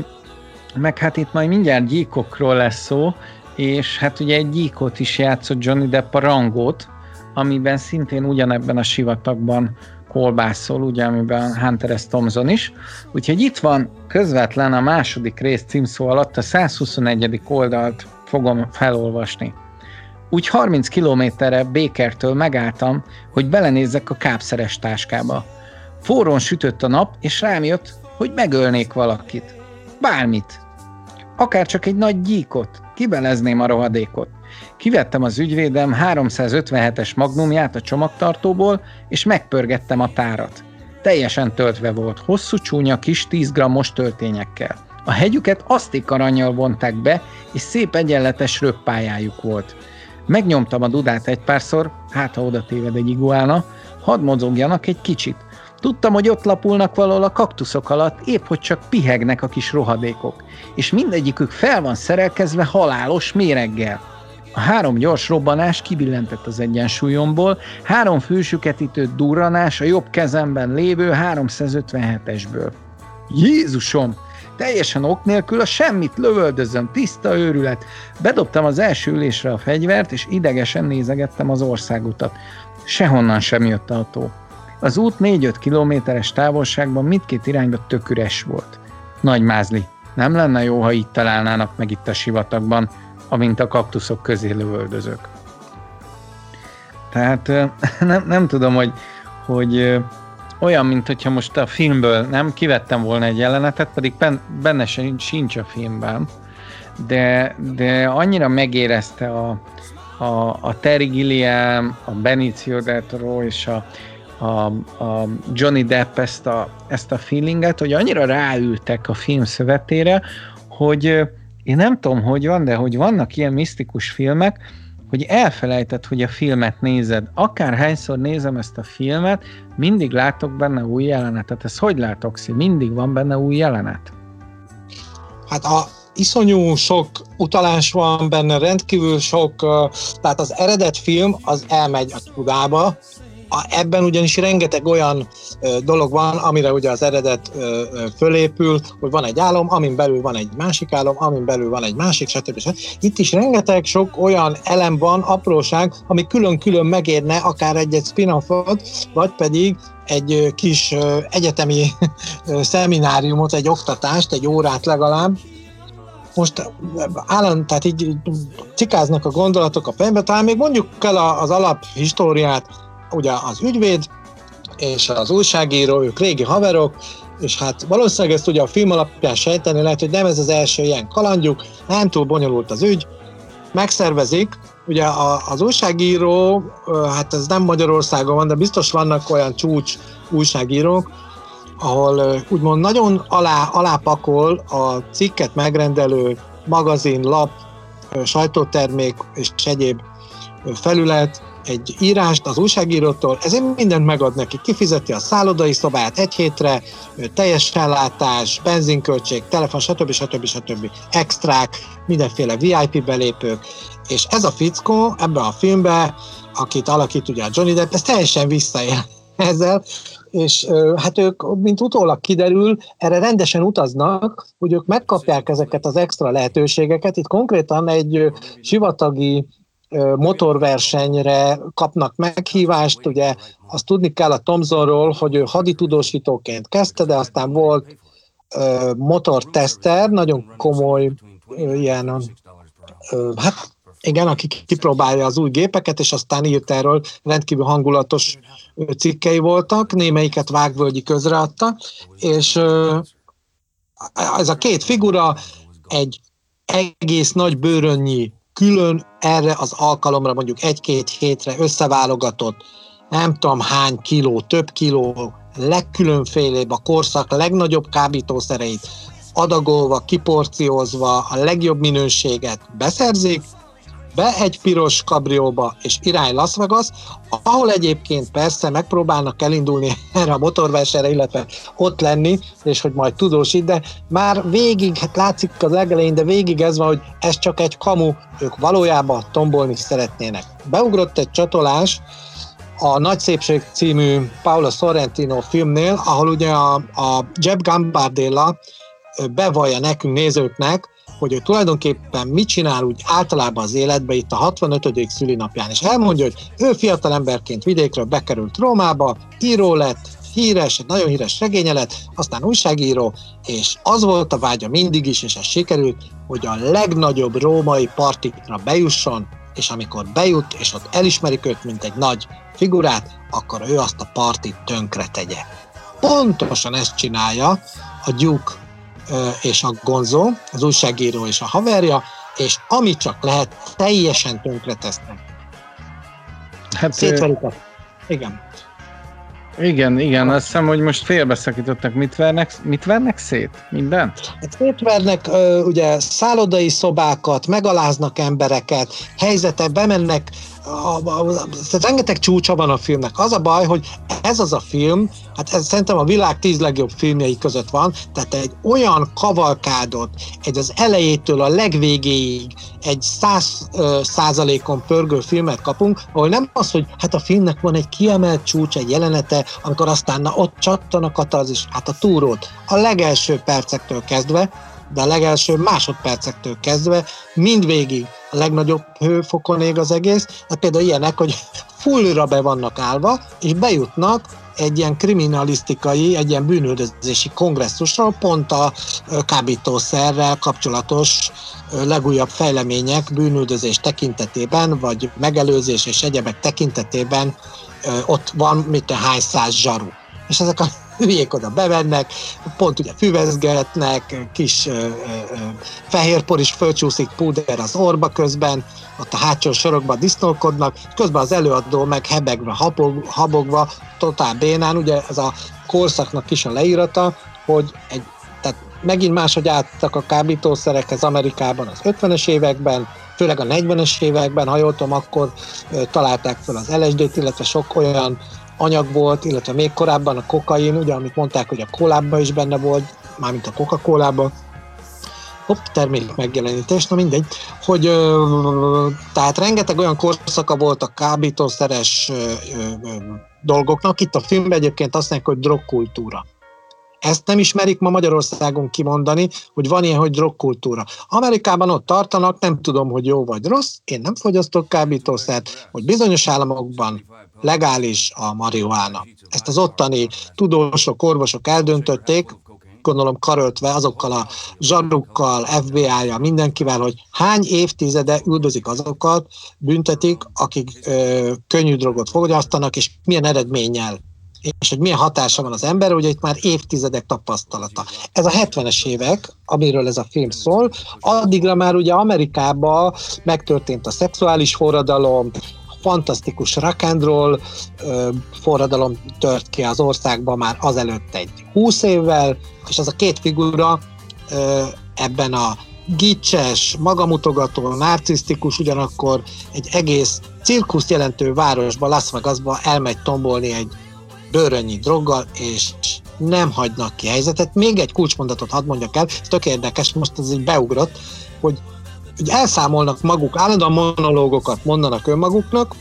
[0.75, 3.15] meg hát itt majd mindjárt gyíkokról lesz szó,
[3.57, 6.89] és hát ugye egy gyíkot is játszott Johnny Depp a Rangot,
[7.35, 9.77] amiben szintén ugyanebben a sivatagban
[10.13, 12.07] kolbászol, ugye, amiben Hunter S.
[12.07, 12.73] Thompson is.
[13.13, 17.41] Úgyhogy itt van közvetlen a második rész címszó alatt a 121.
[17.49, 19.55] oldalt fogom felolvasni.
[20.31, 25.45] Úgy 30 kilométerre Békertől megálltam, hogy belenézzek a kápszeres táskába.
[26.01, 29.55] Forron sütött a nap, és rám jött, hogy megölnék valakit.
[30.01, 30.61] Bármit.
[31.37, 32.81] Akár csak egy nagy gyíkot.
[32.95, 34.29] Kibelezném a rohadékot.
[34.77, 40.65] Kivettem az ügyvédem 357-es magnumját a csomagtartóból, és megpörgettem a tárat.
[41.03, 44.77] Teljesen töltve volt, hosszú csúnya kis 10 grammos töltényekkel.
[45.05, 49.77] A hegyüket aszték aranyjal vonták be, és szép egyenletes röppályájuk volt.
[50.27, 53.65] Megnyomtam a dudát egy párszor, hát ha oda téved egy iguána,
[54.01, 55.37] hadd mozogjanak egy kicsit.
[55.81, 60.43] Tudtam, hogy ott lapulnak valahol a kaktuszok alatt, épp hogy csak pihegnek a kis rohadékok,
[60.75, 64.12] és mindegyikük fel van szerelkezve halálos méreggel.
[64.55, 71.13] A három gyors robbanás kibillentett az egyensúlyomból, három fősüket ütött durranás a jobb kezemben lévő
[71.15, 72.71] 357-esből.
[73.29, 74.17] Jézusom!
[74.57, 77.85] Teljesen ok nélkül a semmit lövöldözöm, tiszta őrület.
[78.21, 82.33] Bedobtam az első ülésre a fegyvert, és idegesen nézegettem az országutat.
[82.85, 84.31] Sehonnan sem jött autó.
[84.81, 88.79] Az út 4-5 kilométeres távolságban mindkét irányba tök üres volt.
[89.21, 89.85] Nagy mázli,
[90.15, 92.91] nem lenne jó, ha itt találnának meg itt a sivatagban,
[93.33, 95.19] amint a kaktuszok közé lövöldözök.
[97.11, 97.47] Tehát
[98.01, 98.93] nem, nem tudom, hogy,
[99.47, 100.01] hogy
[100.59, 104.15] olyan, mint hogyha most a filmből nem kivettem volna egy jelenetet, pedig
[104.63, 104.87] benne
[105.19, 106.29] sincs a filmben,
[107.07, 109.61] de, de annyira megérezte a,
[110.19, 113.85] a, a Terry Gilliam, a Benicio del Toro és a,
[114.45, 114.67] a,
[115.05, 120.23] a Johnny Depp ezt a, ezt a feelinget, hogy annyira ráültek a film szövetére,
[120.69, 121.29] hogy,
[121.63, 124.59] én nem tudom, hogy van, de hogy vannak ilyen misztikus filmek,
[125.09, 127.29] hogy elfelejtett, hogy a filmet nézed.
[127.35, 129.45] Akárhányszor nézem ezt a filmet,
[129.77, 131.65] mindig látok benne új jelenetet.
[131.65, 132.53] Ez hogy látok, Szí?
[132.53, 134.13] Mindig van benne új jelenet?
[135.49, 139.55] Hát a iszonyú sok utalás van benne, rendkívül sok,
[140.21, 142.97] tehát az eredet film az elmegy a tudába,
[143.69, 145.29] ebben ugyanis rengeteg olyan
[145.85, 147.53] dolog van, amire ugye az eredet
[148.17, 151.95] fölépül, hogy van egy álom, amin belül van egy másik álom, amin belül van egy
[151.95, 152.59] másik, stb.
[152.59, 152.79] stb.
[153.01, 158.83] Itt is rengeteg sok olyan elem van, apróság, ami külön-külön megérne akár egy-egy spin-offot,
[159.15, 160.95] vagy pedig egy kis
[161.31, 161.87] egyetemi
[162.61, 165.39] szemináriumot, egy oktatást, egy órát legalább,
[166.35, 166.71] most
[167.27, 168.17] állandóan, tehát így
[168.75, 172.67] cikáznak a gondolatok a fejembe, talán még mondjuk el az alaphistóriát,
[173.13, 174.05] ugye az ügyvéd
[174.77, 176.97] és az újságíró, ők régi haverok,
[177.41, 180.83] és hát valószínűleg ezt ugye a film alapján sejteni lehet, hogy nem ez az első
[180.83, 183.07] ilyen kalandjuk, nem túl bonyolult az ügy,
[183.73, 185.07] megszervezik, ugye
[185.49, 186.63] az újságíró,
[187.15, 189.95] hát ez nem Magyarországon van, de biztos vannak olyan csúcs
[190.31, 191.11] újságírók,
[191.79, 197.51] ahol úgymond nagyon alá, alápakol a cikket megrendelő magazin, lap,
[198.25, 200.01] sajtótermék és egyéb
[200.75, 206.83] felület, egy írást az újságírótól, ezért mindent megad neki, kifizeti a szállodai szobát egy hétre,
[207.35, 210.11] teljes ellátás, benzinköltség, telefon, stb.
[210.11, 210.45] stb.
[210.45, 210.91] stb.
[211.11, 213.67] extrák, mindenféle VIP belépők,
[214.09, 216.15] és ez a fickó ebben a filmben,
[216.55, 219.05] akit alakít ugye a Johnny Depp, ez teljesen visszaél
[219.37, 219.83] ezzel,
[220.31, 226.31] és hát ők, mint utólag kiderül, erre rendesen utaznak, hogy ők megkapják ezeket az extra
[226.31, 227.17] lehetőségeket.
[227.17, 229.47] Itt konkrétan egy sivatagi
[230.17, 233.35] motorversenyre kapnak meghívást, ugye
[233.69, 237.97] azt tudni kell a Thomsonról, hogy ő haditudósítóként kezdte, de aztán volt
[238.97, 241.13] motortester, nagyon komoly
[241.57, 242.23] ilyen,
[243.37, 248.39] hát igen, aki kipróbálja az új gépeket, és aztán írt erről, rendkívül hangulatos
[248.99, 251.77] cikkei voltak, némelyiket Vágvölgyi közreadta,
[252.17, 252.57] és
[254.37, 255.35] ez a két figura
[255.89, 256.21] egy
[256.65, 262.57] egész nagy bőrönnyi külön erre az alkalomra mondjuk egy-két hétre összeválogatott
[263.13, 268.89] nem tudom hány kiló, több kiló, legkülönfélébb a korszak legnagyobb kábítószereit
[269.35, 273.43] adagolva, kiporciózva, a legjobb minőséget beszerzik,
[274.15, 276.89] be egy piros kabrióba, és irány Las Vegas,
[277.43, 281.47] ahol egyébként persze megpróbálnak elindulni erre a motorversenyre, illetve
[281.77, 286.61] ott lenni, és hogy majd tudósít, de már végig, hát látszik az legelején, de végig
[286.61, 290.45] ez van, hogy ez csak egy kamu, ők valójában tombolni szeretnének.
[290.65, 292.01] Beugrott egy csatolás,
[292.79, 298.59] a Nagy Szépség című Paolo Sorrentino filmnél, ahol ugye a, a Jeb Gambardella
[299.31, 300.89] bevallja nekünk nézőknek,
[301.19, 305.07] hogy ő tulajdonképpen mit csinál úgy általában az életben itt a 65.
[305.09, 311.09] szülinapján, és elmondja, hogy ő fiatal emberként vidékről bekerült Rómába, író lett, híres, egy nagyon
[311.09, 313.15] híres regénye lett, aztán újságíró,
[313.47, 318.61] és az volt a vágya mindig is, és ez sikerült, hogy a legnagyobb római partikra
[318.65, 324.01] bejusson, és amikor bejut, és ott elismerik őt, mint egy nagy figurát, akkor ő azt
[324.01, 325.39] a partit tönkre tegye.
[326.01, 327.51] Pontosan ezt csinálja
[328.05, 328.53] a Duke
[329.43, 332.03] és a Gonzo, az újságíró és a haverja,
[332.37, 335.19] és ami csak lehet, teljesen tönkre tesznek.
[336.77, 337.53] Hát, Szétverik a...
[338.07, 338.41] Igen.
[339.59, 343.51] Igen, igen, azt hiszem, hogy most félbeszakítottak, mit vernek, mit vernek szét?
[343.71, 344.21] Mindent?
[344.41, 345.29] Hát szétvernek
[345.65, 350.31] ugye szállodai szobákat, megaláznak embereket, helyzetek, bemennek
[350.65, 351.47] a, a, a,
[351.81, 353.19] rengeteg csúcsa van a filmnek.
[353.19, 353.89] Az a baj, hogy
[354.23, 358.35] ez az a film, hát ez szerintem a világ tíz legjobb filmjei között van, tehát
[358.35, 360.11] egy olyan kavalkádot,
[360.45, 363.69] egy az elejétől a legvégéig egy száz
[364.03, 368.77] százalékon pörgő filmet kapunk, ahol nem az, hogy hát a filmnek van egy kiemelt csúcs,
[368.77, 374.05] egy jelenete, amikor aztán na, ott csattan a katarzis, hát a túrót a legelső percektől
[374.05, 374.51] kezdve,
[374.95, 381.19] de a legelső másodpercektől kezdve mindvégig a legnagyobb hőfokon ég az egész, hát például ilyenek,
[381.19, 381.35] hogy
[381.77, 384.25] fullra be vannak állva, és bejutnak
[384.57, 388.73] egy ilyen kriminalisztikai, egy ilyen bűnöldözési kongresszusra, pont a
[389.27, 391.31] kábítószerrel kapcsolatos
[391.85, 397.35] legújabb fejlemények bűnöldözés tekintetében, vagy megelőzés és egyebek tekintetében
[398.07, 399.89] ott van, mint a hány száz zsaru.
[400.29, 400.67] És ezek a
[400.99, 402.13] hülyék oda bevennek,
[402.57, 404.87] pont ugye füvezgetnek, kis ö, ö,
[405.89, 408.65] fehérpor is fölcsúszik púder az orba közben,
[409.01, 415.01] ott a hátsó sorokban disznókodnak, közben az előadó meg hebegve, habog, habogva, totál bénán, ugye
[415.09, 415.33] ez a
[415.67, 418.03] korszaknak is a leírata, hogy egy,
[418.41, 424.57] tehát megint máshogy álltak a kábítószerekhez Amerikában az 50-es években, főleg a 40-es években, ha
[424.57, 425.33] jól tudom, akkor
[425.91, 428.19] találták fel az LSD-t, illetve sok olyan
[428.63, 432.59] anyag volt, illetve még korábban a kokain, ugye, amit mondták, hogy a kólában is benne
[432.59, 432.85] volt,
[433.19, 434.33] mármint a Coca-Cola-ban,
[435.47, 437.27] hopp, termék megjelenítés, na mindegy,
[437.65, 442.33] hogy ö, tehát rengeteg olyan korszaka volt a kábítószeres ö,
[442.83, 442.89] ö,
[443.41, 446.25] dolgoknak, itt a filmben egyébként azt mondják, hogy drogkultúra.
[447.03, 450.85] Ezt nem ismerik ma Magyarországon kimondani, hogy van ilyen, hogy drogkultúra.
[451.09, 456.29] Amerikában ott tartanak, nem tudom, hogy jó vagy rossz, én nem fogyasztok kábítószert, hogy bizonyos
[456.29, 457.05] államokban
[457.41, 459.05] legális a marihuána.
[459.29, 462.31] Ezt az ottani tudósok, orvosok eldöntötték,
[462.83, 469.27] gondolom karöltve azokkal a zsarukkal, FBI-ja, mindenkivel, hogy hány évtizede üldözik azokat,
[469.59, 473.99] büntetik, akik ö, könnyű drogot fogyasztanak, és milyen eredménnyel
[474.59, 477.85] és hogy milyen hatása van az ember, ugye itt már évtizedek tapasztalata.
[478.13, 483.91] Ez a 70-es évek, amiről ez a film szól, addigra már ugye Amerikában megtörtént a
[483.91, 485.31] szexuális forradalom,
[485.81, 487.41] fantasztikus rock and roll
[487.83, 488.09] ö,
[488.41, 492.37] forradalom tört ki az országban már azelőtt egy 20 évvel,
[492.69, 493.79] és ez a két figura
[494.31, 494.63] ö,
[494.95, 495.57] ebben a
[495.97, 503.69] gicses, magamutogató, narcisztikus, ugyanakkor egy egész cirkuszt jelentő városba, Las Vegasba elmegy tombolni egy
[504.33, 505.71] bőrönnyi droggal, és
[506.17, 507.55] nem hagynak ki helyzetet.
[507.55, 510.99] Még egy kulcsmondatot hadd mondjak el, ez tök érdekes, most ez így beugrott,
[511.41, 511.59] hogy
[512.17, 515.75] hogy elszámolnak maguk, állandóan monológokat mondanak önmaguknak,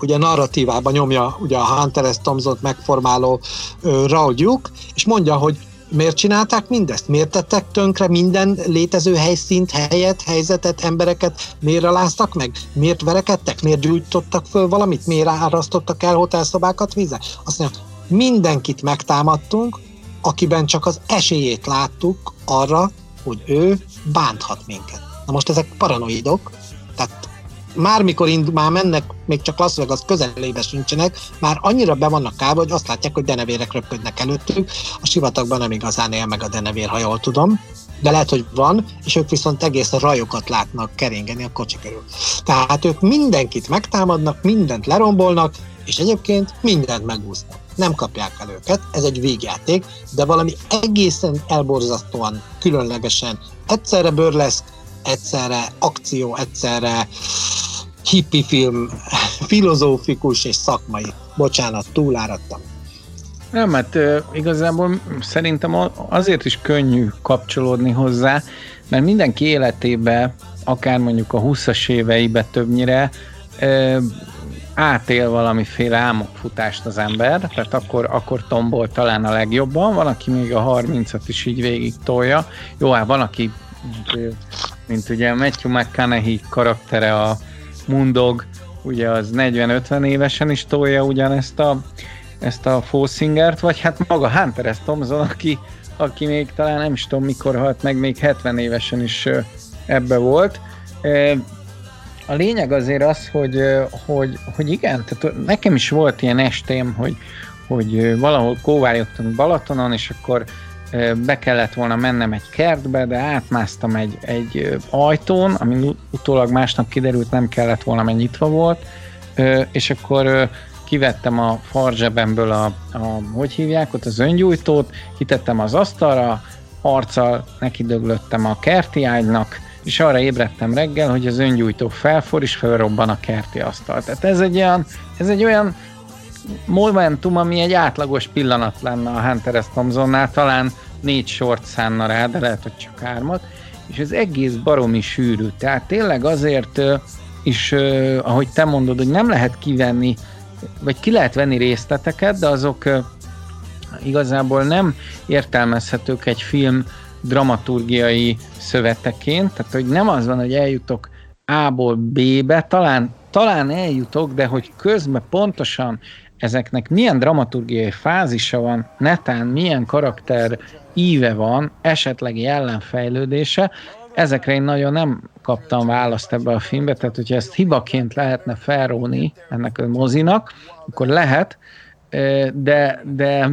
[0.00, 2.18] ugye narratívában nyomja ugye a Hunter S.
[2.18, 3.40] Thompson megformáló
[3.82, 5.58] uh, Raul Duke, és mondja, hogy
[5.94, 7.08] miért csinálták mindezt?
[7.08, 11.56] Miért tettek tönkre minden létező helyszínt, helyet, helyzetet, embereket?
[11.60, 12.50] Miért aláztak meg?
[12.72, 13.62] Miért verekedtek?
[13.62, 15.06] Miért gyújtottak föl valamit?
[15.06, 17.20] Miért árasztottak el hotelszobákat víze?
[17.44, 19.78] Azt mondja, mindenkit megtámadtunk,
[20.20, 22.90] akiben csak az esélyét láttuk arra,
[23.24, 23.78] hogy ő
[24.12, 25.00] bánthat minket.
[25.26, 26.50] Na most ezek paranoidok,
[26.96, 27.28] tehát
[27.74, 32.36] már mikor ind, már mennek, még csak Las Vegas közelébe sincsenek, már annyira be vannak
[32.36, 34.70] kába, hogy azt látják, hogy denevérek röpködnek előttük.
[35.00, 37.60] A sivatagban nem igazán él meg a denevér, ha jól tudom,
[38.00, 42.02] de lehet, hogy van, és ők viszont egész a rajokat látnak keringeni a kocsi körül.
[42.44, 47.58] Tehát ők mindenkit megtámadnak, mindent lerombolnak, és egyébként mindent megúsznak.
[47.74, 54.64] Nem kapják el őket, ez egy végjáték, de valami egészen elborzasztóan, különlegesen, egyszerre bőrleszk,
[55.04, 57.08] egyszerre akció, egyszerre
[58.10, 58.88] hippi film,
[59.46, 61.12] filozófikus és szakmai.
[61.36, 62.60] Bocsánat, túláradtam.
[63.50, 65.76] Nem, mert uh, igazából szerintem
[66.08, 68.42] azért is könnyű kapcsolódni hozzá,
[68.88, 73.10] mert mindenki életébe, akár mondjuk a 20-as éveibe többnyire,
[74.74, 80.54] átél valamiféle álmokfutást az ember, tehát akkor, akkor tombol talán a legjobban, van, aki még
[80.54, 82.48] a 30-at is így végig tolja.
[82.78, 83.50] Jó, hát van, aki
[84.86, 87.36] mint ugye Matthew McConaughey karaktere a
[87.86, 88.44] Mundog,
[88.82, 91.80] ugye az 40-50 évesen is tolja ugyanezt a,
[92.38, 94.78] ezt a Fószingert, vagy hát maga Hunter S.
[94.84, 95.58] Thompson, aki,
[95.96, 99.28] aki még talán nem is tudom mikor halt meg, még 70 évesen is
[99.86, 100.60] ebbe volt.
[102.26, 103.62] A lényeg azért az, hogy,
[104.06, 107.16] hogy, hogy igen, tehát nekem is volt ilyen estém, hogy,
[107.66, 110.44] hogy valahol kóvályogtunk Balatonon, és akkor
[111.16, 117.30] be kellett volna mennem egy kertbe, de átmásztam egy, egy ajtón, ami utólag másnap kiderült,
[117.30, 118.86] nem kellett volna, mert nyitva volt,
[119.72, 120.48] és akkor
[120.84, 126.42] kivettem a farzsebemből a, a, hogy hívják ott, az öngyújtót, kitettem az asztalra,
[126.80, 133.08] arccal nekidöglöttem a kerti ágynak, és arra ébredtem reggel, hogy az öngyújtó felfor, és felrobban
[133.08, 134.02] a kerti asztal.
[134.02, 134.86] Tehát ez egy olyan,
[135.18, 135.74] ez egy olyan
[136.66, 139.66] momentum, ami egy átlagos pillanat lenne a Hunter S.
[139.72, 143.42] Thompsonnál, talán négy sort szánna rá, de lehet, hogy csak hármat,
[143.86, 145.46] és ez egész baromi sűrű.
[145.58, 146.80] Tehát tényleg azért
[147.42, 147.72] is,
[148.22, 150.14] ahogy te mondod, hogy nem lehet kivenni,
[150.80, 152.84] vagy ki lehet venni részleteket, de azok
[154.02, 154.94] igazából nem
[155.26, 156.84] értelmezhetők egy film
[157.20, 161.08] dramaturgiai szöveteként, tehát hogy nem az van, hogy eljutok
[161.44, 165.98] A-ból B-be, talán, talán eljutok, de hogy közben pontosan
[166.38, 170.58] ezeknek milyen dramaturgiai fázisa van, netán milyen karakter
[170.92, 173.70] íve van, esetleg jellemfejlődése,
[174.14, 179.32] ezekre én nagyon nem kaptam választ ebbe a filmbe, tehát hogyha ezt hibaként lehetne felróni
[179.50, 180.52] ennek a mozinak,
[180.86, 181.58] akkor lehet,
[182.52, 183.50] de, de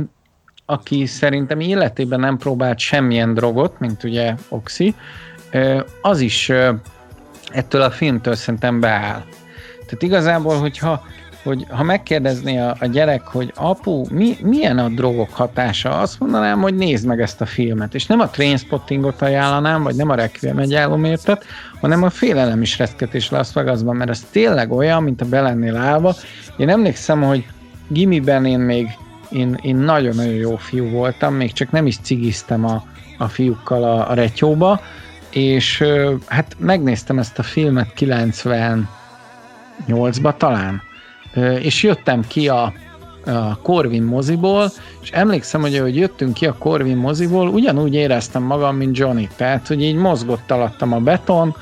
[0.65, 4.95] aki szerintem életében nem próbált semmilyen drogot, mint ugye Oxy,
[6.01, 6.51] az is
[7.51, 9.23] ettől a filmtől szerintem beáll.
[9.85, 11.05] Tehát igazából, hogyha
[11.43, 16.61] hogy ha megkérdezné a, a gyerek, hogy apu, mi, milyen a drogok hatása, azt mondanám,
[16.61, 20.57] hogy nézd meg ezt a filmet, és nem a Trainspottingot ajánlanám, vagy nem a Requiem
[20.57, 21.45] egy álomértet,
[21.79, 26.15] hanem a félelem is reszketés Las Vegasban, mert ez tényleg olyan, mint a belennél állva.
[26.57, 27.45] Én emlékszem, hogy
[27.87, 28.87] gimiben én még
[29.31, 32.83] én, én nagyon-nagyon jó fiú voltam, még csak nem is cigiztem a,
[33.17, 34.81] a fiúkkal a, a retyóba,
[35.29, 35.83] és
[36.25, 38.83] hát megnéztem ezt a filmet 98-ba
[40.37, 40.81] talán,
[41.59, 42.73] és jöttem ki a,
[43.25, 48.75] a Corvin moziból, és emlékszem, hogy ahogy jöttünk ki a Corvin moziból, ugyanúgy éreztem magam,
[48.75, 51.55] mint Johnny, tehát, hogy így mozgott alattam a beton,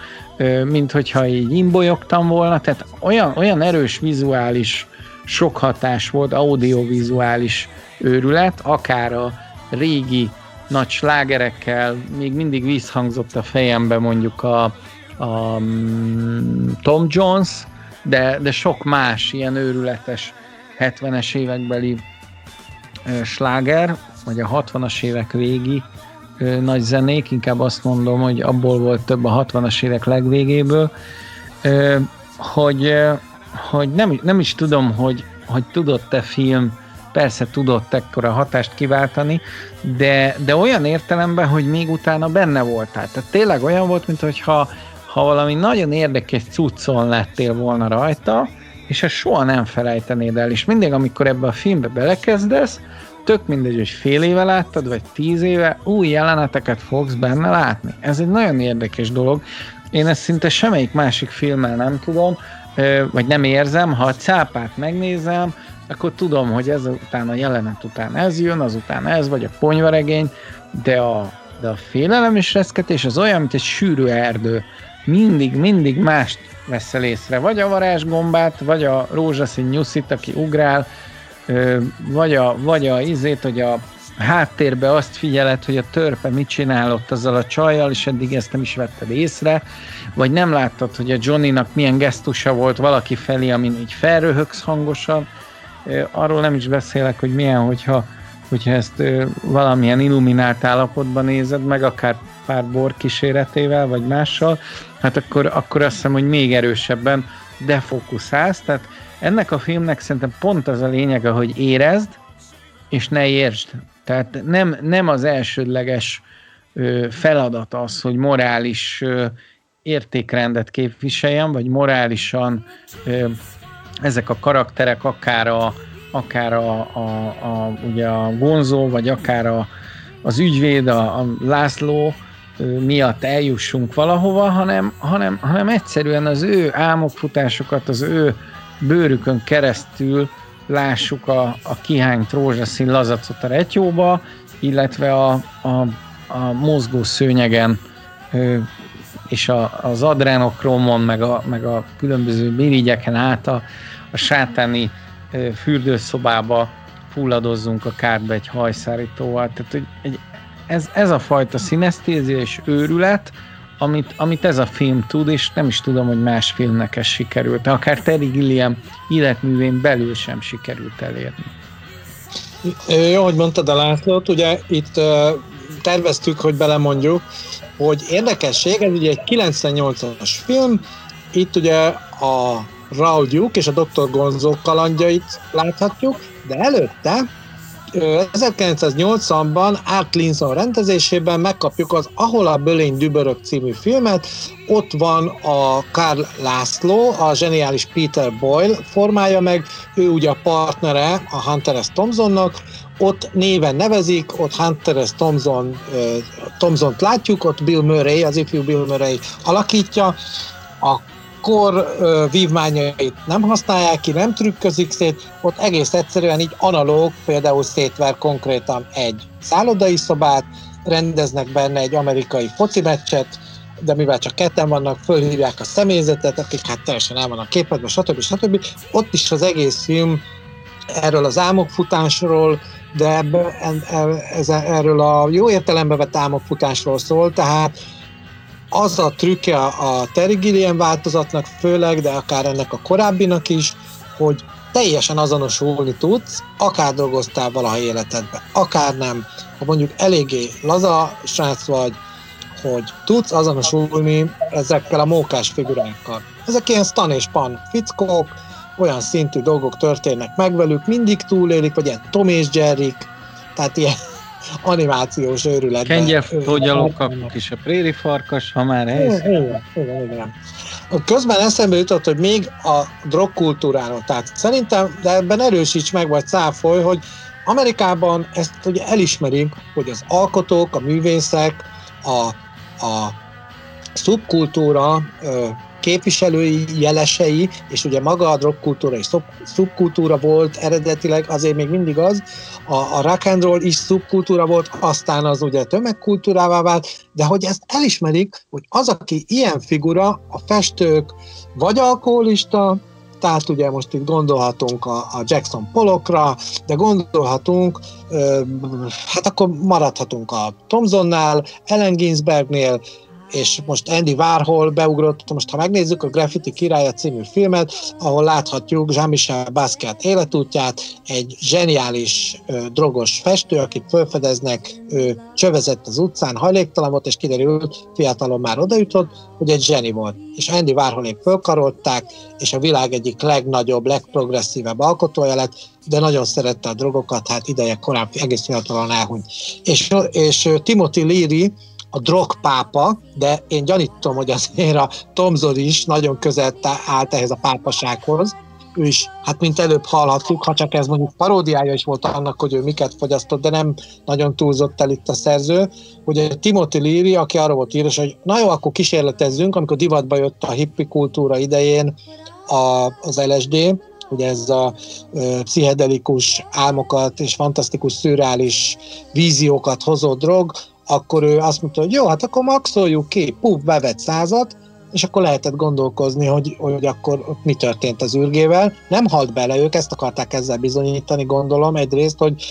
[0.66, 4.88] mint hogyha így imbolyogtam volna, tehát olyan, olyan erős vizuális
[5.26, 9.34] sok hatás volt, audiovizuális őrület, akár a
[9.70, 10.30] régi
[10.68, 14.64] nagy slágerekkel, még mindig visszhangzott a fejembe mondjuk a,
[15.18, 17.50] a mm, Tom Jones,
[18.10, 20.34] de, de sok más ilyen őrületes
[20.80, 21.98] 70-es évekbeli
[23.24, 23.96] sláger,
[24.26, 25.84] vagy a 60-as évek végi
[26.62, 30.92] nagy zenék, inkább azt mondom, hogy abból volt több a 60-as évek legvégéből,
[32.38, 32.94] hogy,
[33.70, 36.78] hogy nem, nem is tudom, hogy, hogy tudott-e film
[37.12, 39.42] persze tudott ekkora hatást kiváltani,
[39.82, 43.08] de, de olyan értelemben, hogy még utána benne voltál.
[43.12, 44.68] Tehát tényleg olyan volt, mintha
[45.14, 48.48] ha valami nagyon érdekes cuccon lettél volna rajta,
[48.88, 52.80] és ezt soha nem felejtenéd el, és mindig, amikor ebbe a filmbe belekezdesz,
[53.24, 57.94] tök mindegy, hogy fél éve láttad, vagy tíz éve, új jeleneteket fogsz benne látni.
[58.00, 59.42] Ez egy nagyon érdekes dolog.
[59.90, 62.38] Én ezt szinte semmelyik másik filmmel nem tudom,
[63.12, 65.54] vagy nem érzem, ha a cápát megnézem,
[65.88, 70.32] akkor tudom, hogy ez után a jelenet után ez jön, azután ez, vagy a ponyvaregény,
[70.84, 71.32] de a,
[71.62, 74.64] de a félelem és reszketés az olyan, mint egy sűrű erdő
[75.04, 77.40] mindig, mindig mást veszel észre.
[77.40, 80.88] Vagy a varázsgombát, vagy a rózsaszín nyuszit, aki ugrál,
[82.08, 83.80] vagy a, vagy a izét, hogy a
[84.18, 88.52] háttérbe azt figyeled, hogy a törpe mit csinál ott azzal a csajjal, és eddig ezt
[88.52, 89.64] nem is vetted észre,
[90.14, 95.28] vagy nem láttad, hogy a Johnnynak milyen gesztusa volt valaki felé, amin így felröhögsz hangosan.
[96.12, 98.06] Arról nem is beszélek, hogy milyen, hogyha,
[98.50, 99.04] hogyha ezt
[99.42, 102.16] valamilyen illuminált állapotban nézed meg, akár
[102.50, 104.60] pár bor kíséretével, vagy mással,
[105.00, 107.26] hát akkor, akkor azt hiszem, hogy még erősebben
[107.66, 108.88] defókuszálsz, tehát
[109.20, 112.10] ennek a filmnek szerintem pont az a lényege, hogy érezd,
[112.90, 113.70] és ne értsd.
[114.04, 116.22] Tehát nem, nem az elsődleges
[116.74, 119.26] ö, feladat az, hogy morális ö,
[119.82, 122.66] értékrendet képviseljen, vagy morálisan
[123.06, 123.28] ö,
[124.02, 125.74] ezek a karakterek akár a,
[126.12, 129.68] akár a, a, a, ugye a Gonzó, vagy akár a,
[130.22, 132.14] az ügyvéd, a, a László
[132.80, 138.36] miatt eljussunk valahova, hanem, hanem, hanem egyszerűen az ő álmokfutásokat, az ő
[138.80, 140.30] bőrükön keresztül
[140.68, 144.22] lássuk a, a kihányt rózsaszín lazacot a retyóba,
[144.60, 145.32] illetve a,
[145.62, 145.88] a,
[146.28, 147.80] a mozgó szőnyegen
[149.28, 153.64] és a, az adrenokromon, meg a, meg a különböző mirigyeken át a,
[154.12, 154.92] a sátáni
[155.56, 156.70] fürdőszobába
[157.10, 159.50] fulladozzunk a kárba egy hajszárítóval.
[159.54, 160.20] Tehát hogy egy,
[160.70, 163.32] ez, ez a fajta szinesztézia és őrület,
[163.78, 167.68] amit, amit ez a film tud, és nem is tudom, hogy más filmnek ez sikerült.
[167.68, 168.78] Akár Terry Gilliam
[169.10, 171.46] életművén belül sem sikerült elérni.
[173.12, 175.00] Jó, hogy mondtad a Lászlót, ugye itt
[175.82, 177.22] terveztük, hogy belemondjuk,
[177.78, 180.80] hogy érdekesség, ez ugye egy 98-as film,
[181.32, 181.86] itt ugye
[182.20, 182.66] a
[182.98, 184.10] Raul Duke és a Dr.
[184.10, 187.39] Gonzo kalandjait láthatjuk, de előtte
[187.94, 194.28] 1980-ban Art Linson rendezésében megkapjuk az Ahol a Bölény dübörök című filmet,
[194.68, 199.66] ott van a Karl László, a zseniális Peter Boyle formája meg,
[199.96, 201.88] ő ugye a partnere a Hunter S.
[201.94, 202.54] Thompsonnak,
[202.98, 205.12] ott néven nevezik, ott Hunter S.
[205.12, 205.80] Thompson,
[206.58, 210.16] Thompson-t látjuk, ott Bill Murray, az ifjú Bill Murray alakítja,
[210.82, 211.00] a
[211.42, 211.96] kor
[212.32, 218.88] vívmányait nem használják ki, nem trükközik szét, ott egész egyszerűen így analóg, például szétver konkrétan
[218.94, 220.44] egy szállodai szobát,
[220.84, 223.28] rendeznek benne egy amerikai foci meccset,
[223.80, 228.22] de mivel csak ketten vannak, fölhívják a személyzetet, akik hát teljesen el vannak képedve, stb.
[228.22, 228.66] stb.
[228.92, 230.22] Ott is az egész film
[230.96, 232.60] erről az álmokfutásról,
[232.98, 233.60] de ebbe,
[234.34, 237.80] ez, erről a jó értelembe vett álmokfutásról szól, tehát
[238.70, 243.74] az a trükke a, a Terry Gilliam változatnak főleg, de akár ennek a korábbinak is,
[244.18, 249.26] hogy teljesen azonosulni tudsz, akár dolgoztál valaha életedben, akár nem.
[249.60, 251.94] Ha mondjuk eléggé laza srác vagy,
[252.62, 256.22] hogy tudsz azonosulni ezekkel a mókás figurákkal.
[256.48, 258.28] Ezek ilyen stan és pan fickók,
[258.78, 262.96] olyan szintű dolgok történnek meg velük, mindig túlélik, vagy ilyen Tom és Jerry,
[263.56, 263.96] tehát ilyen
[264.62, 265.98] animációs őrületben.
[265.98, 269.20] Kengyelfogyalók is a préri farkas, ha már ez.
[269.20, 270.34] Igen, igen, igen.
[271.06, 276.82] Közben eszembe jutott, hogy még a drogkultúráról, tehát szerintem, de ebben erősíts meg, vagy cáfoly,
[276.82, 277.00] hogy
[277.46, 281.64] Amerikában ezt ugye elismerik, hogy az alkotók, a művészek,
[282.04, 282.28] a,
[282.86, 283.10] a
[283.94, 285.02] szubkultúra
[285.80, 289.08] képviselői, jelesei, és ugye maga a drogkultúra és
[289.44, 292.24] szubkultúra volt eredetileg, azért még mindig az,
[292.68, 297.44] a, a rock and roll is szubkultúra volt, aztán az ugye tömegkultúrává vált, de hogy
[297.44, 301.14] ezt elismerik, hogy az, aki ilyen figura, a festők
[301.56, 302.78] vagy alkoholista,
[303.20, 307.80] tehát ugye most itt gondolhatunk a, a Jackson Pollockra, de gondolhatunk,
[309.06, 312.82] hát akkor maradhatunk a Thomsonnál, Ellen Ginsbergnél,
[313.32, 318.94] és most Andy Warhol beugrott, most ha megnézzük a Graffiti királya című filmet, ahol láthatjuk
[318.94, 326.92] Jean-Michel Basquiat életútját, egy zseniális ö, drogos festő, akit felfedeznek, ő csövezett az utcán, hajléktalan
[326.92, 330.16] volt, és kiderült, fiatalon már odajutott, hogy egy zseni volt.
[330.36, 332.06] És Andy Warholék fölkarolták,
[332.38, 335.54] és a világ egyik legnagyobb, legprogresszívebb alkotója lett,
[335.86, 339.26] de nagyon szerette a drogokat, hát ideje korán egész fiatalon elhunyt.
[339.64, 341.54] És, és Timothy Leary,
[341.90, 346.54] a drogpápa, de én gyanítom, hogy azért a Tomzor is nagyon közel
[346.88, 348.36] állt ehhez a pápasághoz.
[348.76, 352.54] Ő is, hát mint előbb hallhattuk, ha csak ez mondjuk paródiája is volt annak, hogy
[352.54, 353.74] ő miket fogyasztott, de nem
[354.06, 355.70] nagyon túlzott el itt a szerző,
[356.06, 360.44] hogy Timothy Leary, aki arra volt írás, hogy na jó, akkor kísérletezzünk, amikor divatba jött
[360.44, 361.94] a hippi kultúra idején
[362.48, 363.76] a, az LSD,
[364.10, 364.74] ugye ez a
[365.14, 368.78] ö, pszichedelikus álmokat és fantasztikus, szürreális
[369.14, 370.52] víziókat hozó drog,
[370.90, 374.58] akkor ő azt mondta, hogy jó, hát akkor maxoljuk ki, puf, bevett százat,
[374.92, 378.74] és akkor lehetett gondolkozni, hogy, hogy akkor mi történt az űrgével.
[378.90, 382.46] Nem halt bele, ők ezt akarták ezzel bizonyítani, gondolom egyrészt, hogy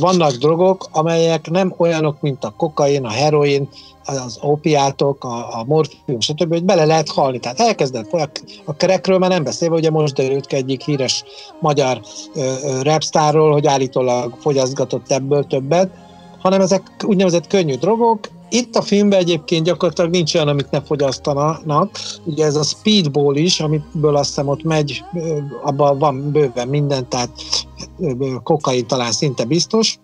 [0.00, 3.68] vannak drogok, amelyek nem olyanok, mint a kokain, a heroin,
[4.04, 7.38] az opiátok, a, a morfium, stb., hogy bele lehet halni.
[7.38, 8.30] Tehát elkezdett a,
[8.64, 11.24] a kerekről, már nem beszélve, ugye most derült ki egyik híres
[11.60, 12.00] magyar
[12.82, 15.90] rapstárról, hogy állítólag fogyasztgatott ebből többet,
[16.38, 18.20] hanem ezek úgynevezett könnyű drogok,
[18.50, 21.98] itt a filmben egyébként gyakorlatilag nincs olyan, amit ne fogyasztanak.
[22.24, 25.04] Ugye ez a speedball is, amiből azt hiszem ott megy,
[25.62, 27.30] abban van bőven minden, tehát
[28.42, 29.98] kokain talán szinte biztos.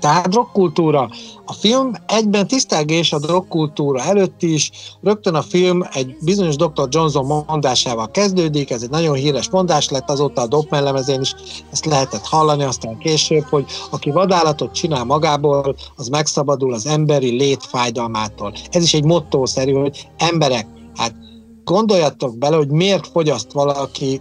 [0.00, 1.08] Tehát drogkultúra.
[1.44, 4.70] A film egyben tisztelgés a drogkultúra előtt is.
[5.02, 6.88] Rögtön a film egy bizonyos Dr.
[6.88, 11.34] Johnson mondásával kezdődik, ez egy nagyon híres mondás lett, azóta a dopmellemezén is
[11.72, 17.64] ezt lehetett hallani, aztán később, hogy aki vadállatot csinál magából, az megszabadul az emberi lét
[17.64, 18.52] fájdalmától.
[18.70, 21.14] Ez is egy mottószerű, hogy emberek, hát
[21.64, 24.20] gondoljatok bele, hogy miért fogyaszt valaki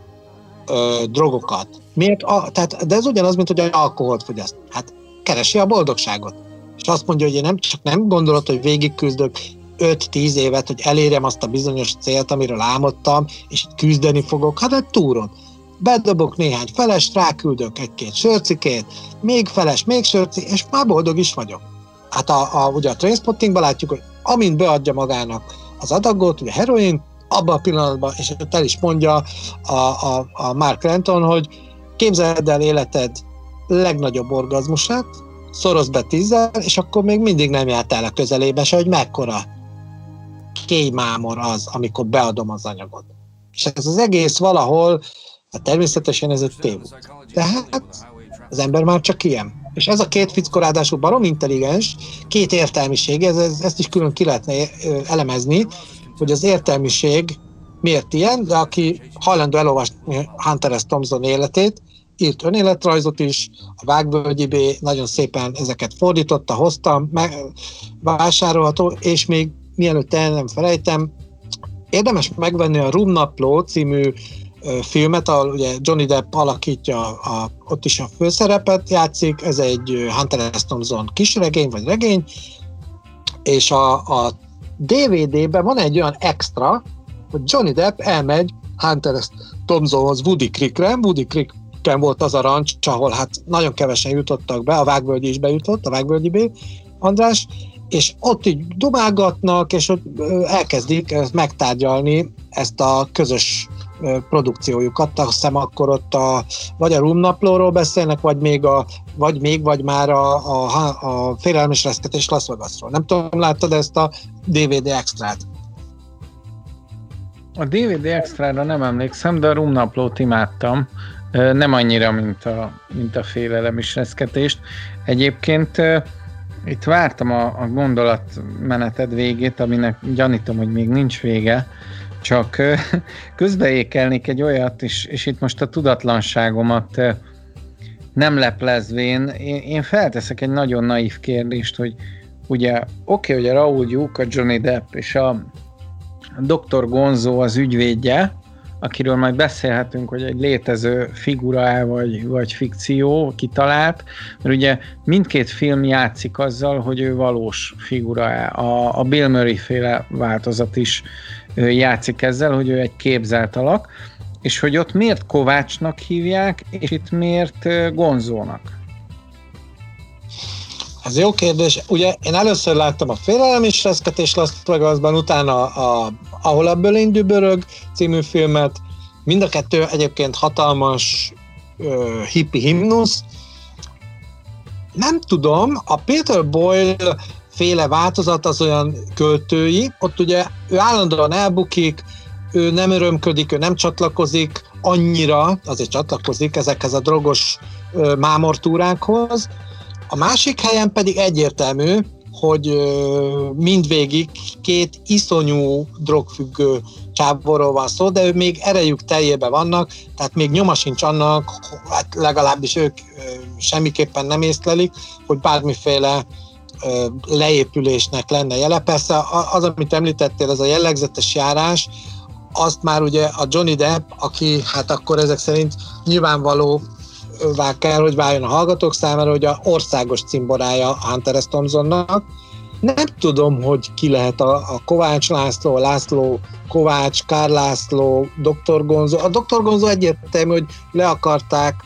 [0.68, 1.68] ö, drogokat.
[1.94, 2.24] Miért?
[2.24, 4.56] A, tehát, de ez ugyanaz, mint hogy alkoholt fogyaszt.
[4.70, 4.94] Hát
[5.24, 6.36] keresi a boldogságot.
[6.78, 9.40] És azt mondja, hogy én nem csak nem gondolod, hogy végigküzdök
[9.80, 14.86] 5-10 évet, hogy elérjem azt a bizonyos célt, amiről álmodtam, és küzdeni fogok, hát egy
[14.86, 15.32] túron.
[15.78, 18.86] Bedobok néhány felest, ráküldök egy-két sörcikét,
[19.22, 21.62] még feles, még sörci, és már boldog is vagyok.
[22.10, 25.44] Hát a, a, ugye a Trainspottingban látjuk, hogy amint beadja magának
[25.80, 29.24] az adagot, ugye heroin, abban a pillanatban, és el is mondja
[29.64, 31.48] a, a, a Mark Renton, hogy
[31.96, 33.12] képzeld el életed
[33.70, 35.06] legnagyobb orgazmusát,
[35.52, 39.38] szoroz be tízzel, és akkor még mindig nem járt el a közelébe se, hogy mekkora
[40.66, 43.06] kéjmámor az, amikor beadom az anyagot.
[43.52, 45.02] És ez az egész valahol,
[45.52, 46.80] hát természetesen ez egy tév.
[47.34, 47.82] Tehát
[48.50, 49.54] az ember már csak ilyen.
[49.74, 51.96] És ez a két fickor ráadásul barom intelligens,
[52.28, 54.54] két értelmiség, ez, ez, ezt is külön ki lehetne
[55.08, 55.66] elemezni,
[56.18, 57.38] hogy az értelmiség
[57.82, 60.86] miért ilyen, de aki hajlandó elolvasni Hunter S.
[60.86, 61.82] Thompson életét,
[62.22, 67.36] írt önéletrajzot is, a Vágvölgyi B nagyon szépen ezeket fordította, hoztam, meg,
[68.02, 71.12] vásárolható, és még mielőtt el nem felejtem,
[71.90, 74.14] érdemes megvenni a Rumnapló című
[74.82, 80.54] filmet, ahol ugye Johnny Depp alakítja, a, ott is a főszerepet játszik, ez egy Hunter
[80.56, 80.66] S.
[80.66, 82.24] Thompson kisregény, vagy regény,
[83.44, 84.32] és a, a
[84.78, 86.84] DVD-ben van egy olyan extra,
[87.32, 89.28] hogy Johnny Depp elmegy Hunter S.
[89.66, 91.54] Thompsonhoz Woody Creekre, Woody Creek
[91.84, 95.90] volt az a rancs, ahol hát nagyon kevesen jutottak be, a Vágvölgyi is bejutott, a
[95.90, 96.52] Vágvölgyi B,
[97.00, 97.48] András,
[97.90, 100.04] és ott így dumálgatnak, és ott
[100.46, 103.68] elkezdik megtárgyalni ezt a közös
[104.30, 105.20] produkciójukat.
[105.20, 106.46] Azt hiszem akkor ott a,
[106.78, 111.84] vagy a Rumnaplóról beszélnek, vagy még, a, vagy még, vagy már a, a, a Félelmes
[111.84, 112.90] Reszketés Las Vegasról.
[112.90, 114.12] Nem tudom, láttad ezt a
[114.46, 115.38] DVD extrát?
[117.56, 120.88] A DVD extrára nem emlékszem, de a Rumnaplót imádtam.
[121.32, 124.60] Nem annyira, mint a, mint a félelem is reszketést.
[125.06, 125.82] Egyébként
[126.66, 131.68] itt vártam a, a gondolatmeneted végét, aminek gyanítom, hogy még nincs vége,
[132.22, 132.58] csak
[133.36, 137.02] közbeékelnék egy olyat, és, és itt most a tudatlanságomat
[138.14, 141.96] nem leplezvén, én, én felteszek egy nagyon naív kérdést, hogy
[142.48, 145.44] ugye oké, okay, hogy a Raúl Duke, a Johnny Depp és a
[146.40, 146.88] Dr.
[146.88, 148.34] Gonzo az ügyvédje,
[148.80, 154.04] akiről majd beszélhetünk, hogy egy létező figura vagy, vagy fikció kitalált,
[154.42, 160.06] mert ugye mindkét film játszik azzal, hogy ő valós figura a, a Bill Murray féle
[160.10, 161.04] változat is
[161.56, 163.88] játszik ezzel, hogy ő egy képzelt alak,
[164.42, 168.79] és hogy ott miért Kovácsnak hívják, és itt miért Gonzónak?
[171.04, 171.80] Ez jó kérdés.
[171.88, 177.12] Ugye én először láttam a Félelem és Reszketés Las Vegasban, utána a ahol a Bölény
[177.12, 178.78] Dübörög című filmet,
[179.24, 181.34] mind a kettő egyébként hatalmas
[181.78, 183.24] uh, hippi himnusz.
[184.94, 187.16] Nem tudom, a Peter Boyle
[187.50, 192.04] féle változat az olyan költői, ott ugye ő állandóan elbukik,
[192.52, 197.58] ő nem örömködik, ő nem csatlakozik annyira, azért csatlakozik ezekhez a drogos
[198.18, 199.50] mámortúrákhoz.
[200.12, 201.98] A másik helyen pedig egyértelmű,
[202.32, 202.82] hogy
[203.56, 204.30] mindvégig
[204.62, 206.82] két iszonyú drogfüggő
[207.14, 211.52] csávorról van szó, de ő még erejük teljében vannak, tehát még nyoma sincs annak,
[211.90, 212.98] hát legalábbis ők
[213.58, 214.94] semmiképpen nem észlelik,
[215.28, 216.26] hogy bármiféle
[217.28, 218.80] leépülésnek lenne jele.
[218.80, 221.90] Persze az, amit említettél, ez a jellegzetes járás,
[222.54, 225.74] azt már ugye a Johnny Depp, aki hát akkor ezek szerint
[226.06, 226.82] nyilvánvaló
[227.78, 231.48] kell, hogy váljon a hallgatók számára, hogy a országos cimborája Hunter S.
[231.48, 232.24] Thompsonnak.
[232.80, 238.86] Nem tudom, hogy ki lehet a, a Kovács László, László Kovács, Kár László, Dr.
[238.86, 239.18] Gonzo.
[239.18, 239.64] A Dr.
[239.64, 241.84] Gonzo egyértelmű, hogy le akarták,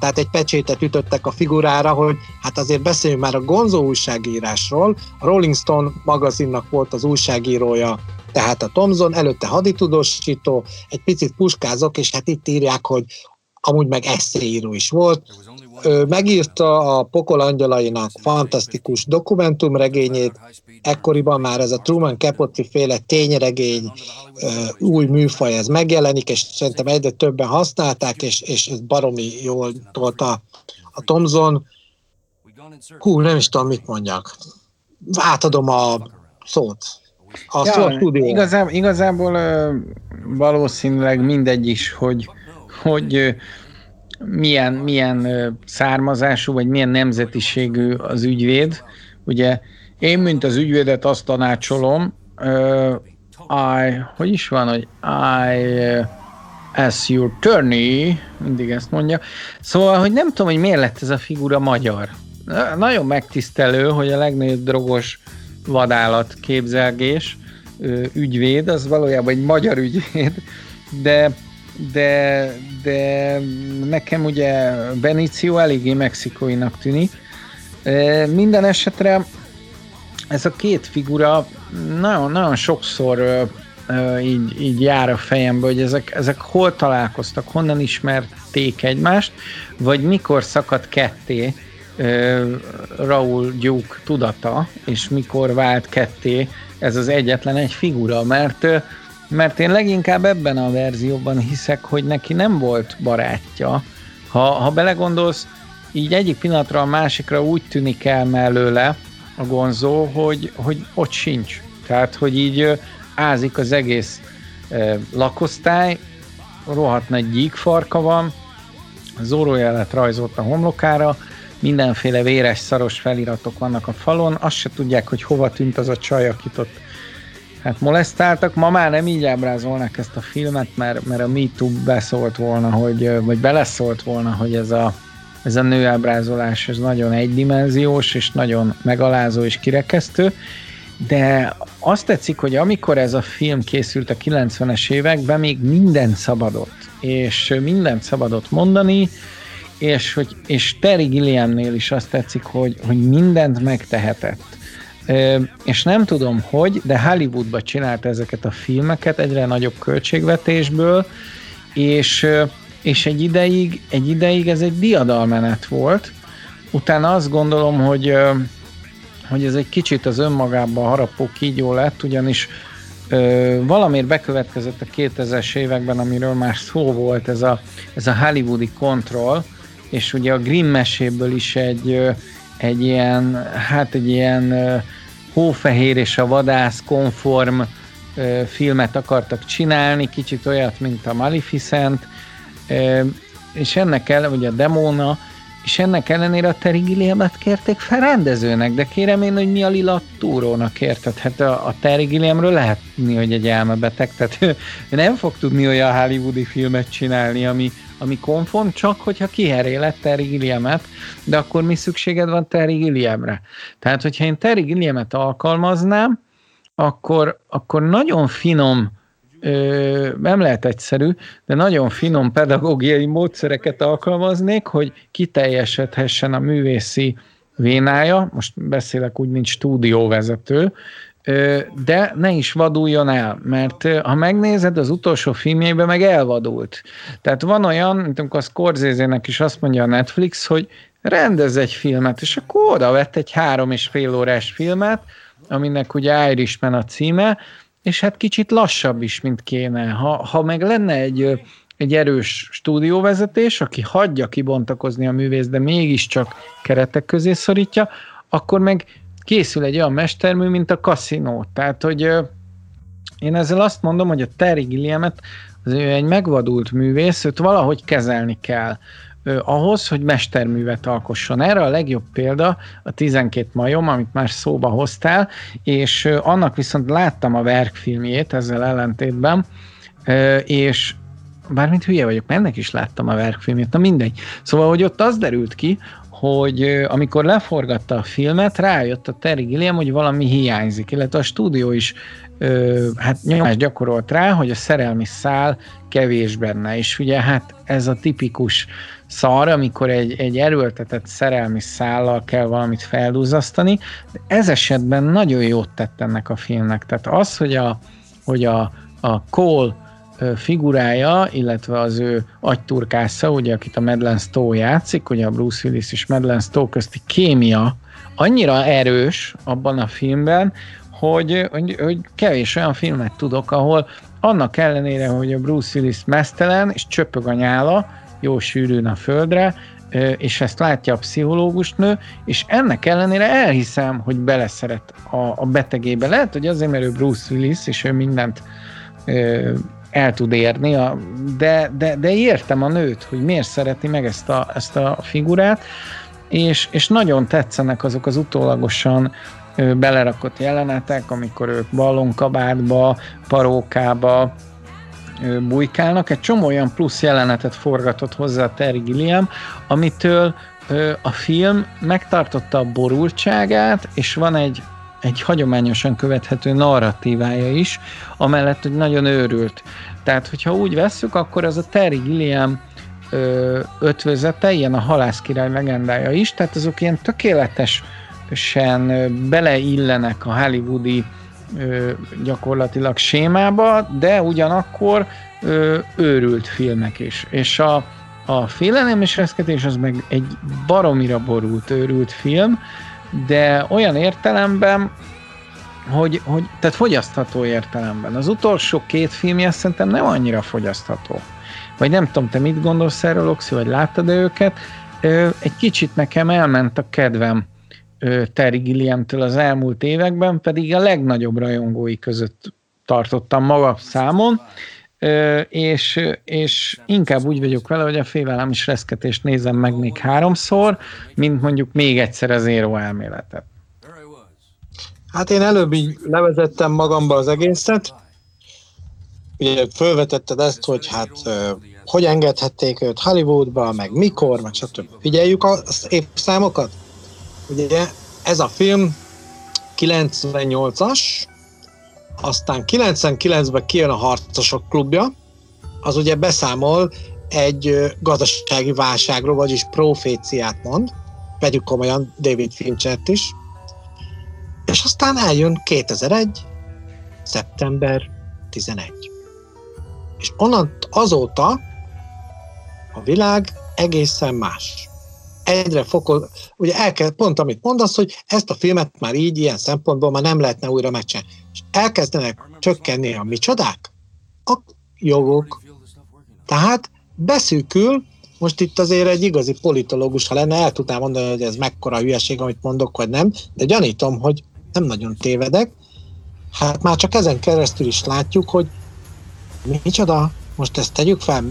[0.00, 4.96] tehát egy pecsétet ütöttek a figurára, hogy hát azért beszéljünk már a Gonzo újságírásról.
[5.18, 7.98] A Rolling Stone magazinnak volt az újságírója,
[8.32, 13.04] tehát a Thomson, előtte haditudósító, egy picit puskázok, és hát itt írják, hogy
[13.66, 15.22] amúgy meg eszéíró is volt.
[15.82, 20.40] ő megírta a Pokol angyalainak fantasztikus dokumentumregényét,
[20.82, 23.92] ekkoriban már ez a Truman Capote féle tényregény
[24.78, 30.42] új műfaj, ez megjelenik, és szerintem egyre többen használták, és, és ez baromi jól tolta
[30.92, 31.66] a Thomson.
[32.98, 34.36] Hú, nem is tudom, mit mondjak.
[35.12, 35.96] Átadom a
[36.44, 36.84] szót.
[37.46, 39.38] A ja, szó igazából, igazából
[40.24, 42.30] valószínűleg mindegy is, hogy,
[42.76, 43.34] hogy
[44.18, 45.28] milyen, milyen
[45.64, 48.82] származású, vagy milyen nemzetiségű az ügyvéd.
[49.24, 49.60] Ugye
[49.98, 52.14] én, mint az ügyvédet azt tanácsolom,
[53.48, 54.88] I, hogy is van, hogy
[55.52, 55.76] I
[56.74, 59.20] as your attorney, mindig ezt mondja.
[59.60, 62.08] Szóval, hogy nem tudom, hogy miért lett ez a figura magyar.
[62.76, 65.20] Nagyon megtisztelő, hogy a legnagyobb drogos
[65.66, 67.38] vadállat képzelgés
[68.12, 70.32] ügyvéd, az valójában egy magyar ügyvéd,
[71.02, 71.30] de
[71.92, 72.52] de,
[72.82, 73.38] de
[73.84, 77.10] nekem ugye Benicio eléggé mexikóinak tűnik.
[78.34, 79.24] Minden esetre
[80.28, 81.46] ez a két figura
[82.00, 83.48] nagyon, nagyon sokszor
[84.22, 89.32] így, így jár a fejembe, hogy ezek, ezek hol találkoztak, honnan ismerték egymást,
[89.78, 91.54] vagy mikor szakadt ketté
[92.96, 96.48] Raúl Gyúk tudata, és mikor vált ketté
[96.78, 98.66] ez az egyetlen egy figura, mert
[99.28, 103.82] mert én leginkább ebben a verzióban hiszek, hogy neki nem volt barátja.
[104.28, 105.46] Ha, ha belegondolsz,
[105.92, 108.96] így egyik pillanatra a másikra úgy tűnik el mellőle
[109.36, 111.60] a gonzó, hogy, hogy ott sincs.
[111.86, 112.80] Tehát, hogy így
[113.14, 114.20] ázik az egész
[114.68, 115.98] e, lakosztály,
[116.66, 118.32] rohadt nagy gyíkfarka van,
[119.20, 121.16] zórójelet rajzolt a homlokára,
[121.58, 125.96] mindenféle véres, szaros feliratok vannak a falon, azt se tudják, hogy hova tűnt az a
[125.96, 126.80] csaj, akit ott
[127.66, 128.54] hát molesztáltak.
[128.54, 133.10] Ma már nem így ábrázolnak ezt a filmet, mert, mert a MeToo beszólt volna, hogy,
[133.20, 134.94] vagy beleszólt volna, hogy ez a,
[135.42, 140.32] ez a nőábrázolás ez nagyon egydimenziós, és nagyon megalázó és kirekesztő,
[141.08, 146.88] de azt tetszik, hogy amikor ez a film készült a 90-es években, még minden szabadott,
[147.00, 149.08] és mindent szabadott mondani,
[149.78, 154.56] és, hogy, és Terry Gilliamnél is azt tetszik, hogy, hogy mindent megtehetett
[155.64, 161.06] és nem tudom hogy, de Hollywoodba csinált ezeket a filmeket egyre nagyobb költségvetésből,
[161.74, 162.26] és,
[162.82, 166.12] és egy ideig, egy ideig ez egy diadalmenet volt.
[166.70, 168.12] Utána azt gondolom, hogy,
[169.28, 172.48] hogy ez egy kicsit az önmagában harapó kígyó lett, ugyanis
[173.60, 177.60] valamiért bekövetkezett a 2000-es években, amiről már szó volt, ez a,
[177.94, 179.44] ez a hollywoodi kontroll,
[179.88, 182.00] és ugye a Grimm meséből is egy,
[182.56, 184.54] egy ilyen, hát egy ilyen
[185.32, 187.60] hófehér és a vadász konform
[188.46, 192.06] filmet akartak csinálni, kicsit olyat, mint a Maleficent,
[193.52, 195.18] és ennek ellen, vagy a Demona,
[195.64, 199.68] és ennek ellenére a Terry Gilliamet kérték fel rendezőnek, de kérem én, hogy mi a
[199.68, 201.18] Lila Túrónak érted?
[201.18, 204.46] Hát a, a Terry Gilliamről lehet hogy egy elmebeteg, tehát ő,
[204.90, 210.24] ő nem fog tudni olyan hollywoodi filmet csinálni, ami, ami konfon, csak hogyha kiherélett Terry
[210.24, 210.82] Gilliamet,
[211.24, 213.40] de akkor mi szükséged van Terry Gilliamre?
[213.78, 216.20] Tehát, hogyha én Terry Gilliamet alkalmaznám,
[216.74, 218.90] akkor, akkor nagyon finom,
[219.40, 221.10] ö, nem lehet egyszerű,
[221.46, 227.16] de nagyon finom pedagógiai módszereket alkalmaznék, hogy kiteljesedhessen a művészi
[227.56, 230.72] vénája, most beszélek úgy, mint stúdióvezető,
[231.84, 236.82] de ne is vaduljon el, mert ha megnézed, az utolsó filmjében meg elvadult.
[237.20, 240.68] Tehát van olyan, mint amikor a scorsese is azt mondja a Netflix, hogy
[241.00, 245.02] rendez egy filmet, és akkor oda vett egy három és fél órás filmet,
[245.48, 247.38] aminek ugye Irishman a címe,
[247.82, 249.88] és hát kicsit lassabb is, mint kéne.
[249.88, 251.40] Ha, ha meg lenne egy,
[251.76, 257.88] egy erős stúdióvezetés, aki hagyja kibontakozni a művész, de mégiscsak keretek közé szorítja,
[258.28, 258.84] akkor meg
[259.26, 261.44] készül egy olyan mestermű, mint a kaszinó.
[261.52, 262.00] Tehát, hogy
[263.18, 265.20] én ezzel azt mondom, hogy a Terry Gilliamet
[265.64, 268.78] az ő egy megvadult művész, őt valahogy kezelni kell
[269.44, 271.40] ahhoz, hogy mesterművet alkosson.
[271.40, 275.28] Erre a legjobb példa a 12 majom, amit már szóba hoztál,
[275.62, 279.44] és annak viszont láttam a verkfilmjét ezzel ellentétben,
[280.44, 280.94] és
[281.48, 284.20] bármint hülye vagyok, mert ennek is láttam a verkfilmjét, na mindegy.
[284.42, 285.78] Szóval, hogy ott az derült ki,
[286.18, 291.72] hogy amikor leforgatta a filmet, rájött a Terry Gilliam, hogy valami hiányzik, illetve a stúdió
[291.72, 291.94] is
[292.38, 295.58] ö, hát nyomást gyakorolt rá, hogy a szerelmi szál
[295.88, 298.66] kevés benne, és ugye hát ez a tipikus
[299.06, 303.78] szar, amikor egy, egy erőltetett szerelmi szállal kell valamit feldúzasztani,
[304.12, 306.86] de ez esetben nagyon jót tett ennek a filmnek.
[306.86, 307.78] Tehát az, hogy a,
[308.24, 309.74] hogy a, a Cole
[310.36, 315.92] figurája, illetve az ő agyturkásza, ugye, akit a Madeleine Stowe játszik, ugye a Bruce Willis
[315.92, 317.76] és Madeleine Stowe közti kémia
[318.14, 320.52] annyira erős abban a filmben,
[320.90, 323.88] hogy, hogy, hogy kevés olyan filmet tudok, ahol
[324.20, 327.86] annak ellenére, hogy a Bruce Willis mesztelen, és csöpög a nyála,
[328.20, 329.54] jó sűrűn a földre,
[330.16, 336.06] és ezt látja a pszichológus nő, és ennek ellenére elhiszem, hogy beleszeret a, a betegébe.
[336.06, 338.42] Lehet, hogy azért, mert ő Bruce Willis, és ő mindent
[339.96, 340.96] el tud érni, a,
[341.38, 345.62] de, de, de értem a nőt, hogy miért szereti meg ezt a, ezt a figurát,
[346.28, 349.12] és, és nagyon tetszenek azok az utólagosan
[349.76, 352.96] belerakott jelenetek, amikor ők ballonkabátba,
[353.28, 354.34] parókába
[355.40, 356.10] bujkálnak.
[356.10, 359.28] Egy csomó olyan plusz jelenetet forgatott hozzá Terry Gilliam,
[359.68, 360.34] amitől
[361.02, 364.62] a film megtartotta a borultságát, és van egy
[365.06, 367.80] egy hagyományosan követhető narratívája is,
[368.16, 369.62] amellett, hogy nagyon őrült.
[370.02, 372.60] Tehát, hogyha úgy vesszük, akkor az a Terry Gilliam
[373.80, 378.86] ötvözete, ilyen a halászkirály legendája is, tehát azok ilyen tökéletesen
[379.28, 381.04] beleillenek a hollywoodi
[381.58, 381.90] ö,
[382.24, 385.06] gyakorlatilag sémába, de ugyanakkor
[385.42, 387.26] ö, őrült filmek is.
[387.30, 387.84] És a,
[388.26, 390.26] a félelem és reszketés az meg egy
[390.66, 392.58] baromira borult, őrült film,
[393.26, 394.90] de olyan értelemben,
[395.90, 398.14] hogy, hogy, tehát fogyasztható értelemben.
[398.14, 401.20] Az utolsó két filmje szerintem nem annyira fogyasztható.
[401.78, 404.58] Vagy nem tudom, te mit gondolsz erről, Oxi, vagy láttad őket?
[405.38, 407.46] Egy kicsit nekem elment a kedvem
[408.32, 412.52] Terry Gilliam-től az elmúlt években, pedig a legnagyobb rajongói között
[412.84, 414.40] tartottam maga számon,
[415.48, 420.78] és, és inkább úgy vagyok vele, hogy a félelem és reszketést nézem meg még háromszor,
[421.14, 423.44] mint mondjuk még egyszer az éró elméletet.
[425.12, 427.94] Hát én előbb így levezettem magamba az egészet,
[429.38, 431.10] ugye felvetetted ezt, hogy hát
[431.84, 434.88] hogy engedhették őt Hollywoodba, meg mikor, meg stb.
[435.00, 436.70] Figyeljük az évszámokat.
[437.48, 437.86] Ugye
[438.22, 438.96] ez a film
[439.78, 441.00] 98-as,
[442.20, 445.12] aztán 99-ben kijön a Harcosok klubja,
[445.80, 446.92] az ugye beszámol
[447.28, 450.92] egy gazdasági válságról, vagyis proféciát mond,
[451.38, 453.34] vegyük komolyan David Finchert is,
[454.64, 456.28] és aztán eljön 2001.
[457.22, 458.10] szeptember
[458.50, 458.92] 11.
[460.18, 461.60] És onnan azóta
[462.94, 464.88] a világ egészen más
[465.44, 469.56] egyre fokol, ugye el kell, pont amit mondasz, hogy ezt a filmet már így, ilyen
[469.56, 471.30] szempontból már nem lehetne újra megcsinálni.
[471.76, 473.92] Elkezdenek csökkenni a micsodák,
[474.44, 474.58] a
[474.98, 475.62] jogok.
[476.46, 478.04] Tehát beszűkül,
[478.38, 482.40] most itt azért egy igazi politológus, ha lenne, el tudnám mondani, hogy ez mekkora hülyeség,
[482.40, 485.72] amit mondok, vagy nem, de gyanítom, hogy nem nagyon tévedek.
[486.52, 488.66] Hát már csak ezen keresztül is látjuk, hogy
[489.82, 491.44] micsoda, most ezt tegyük fel,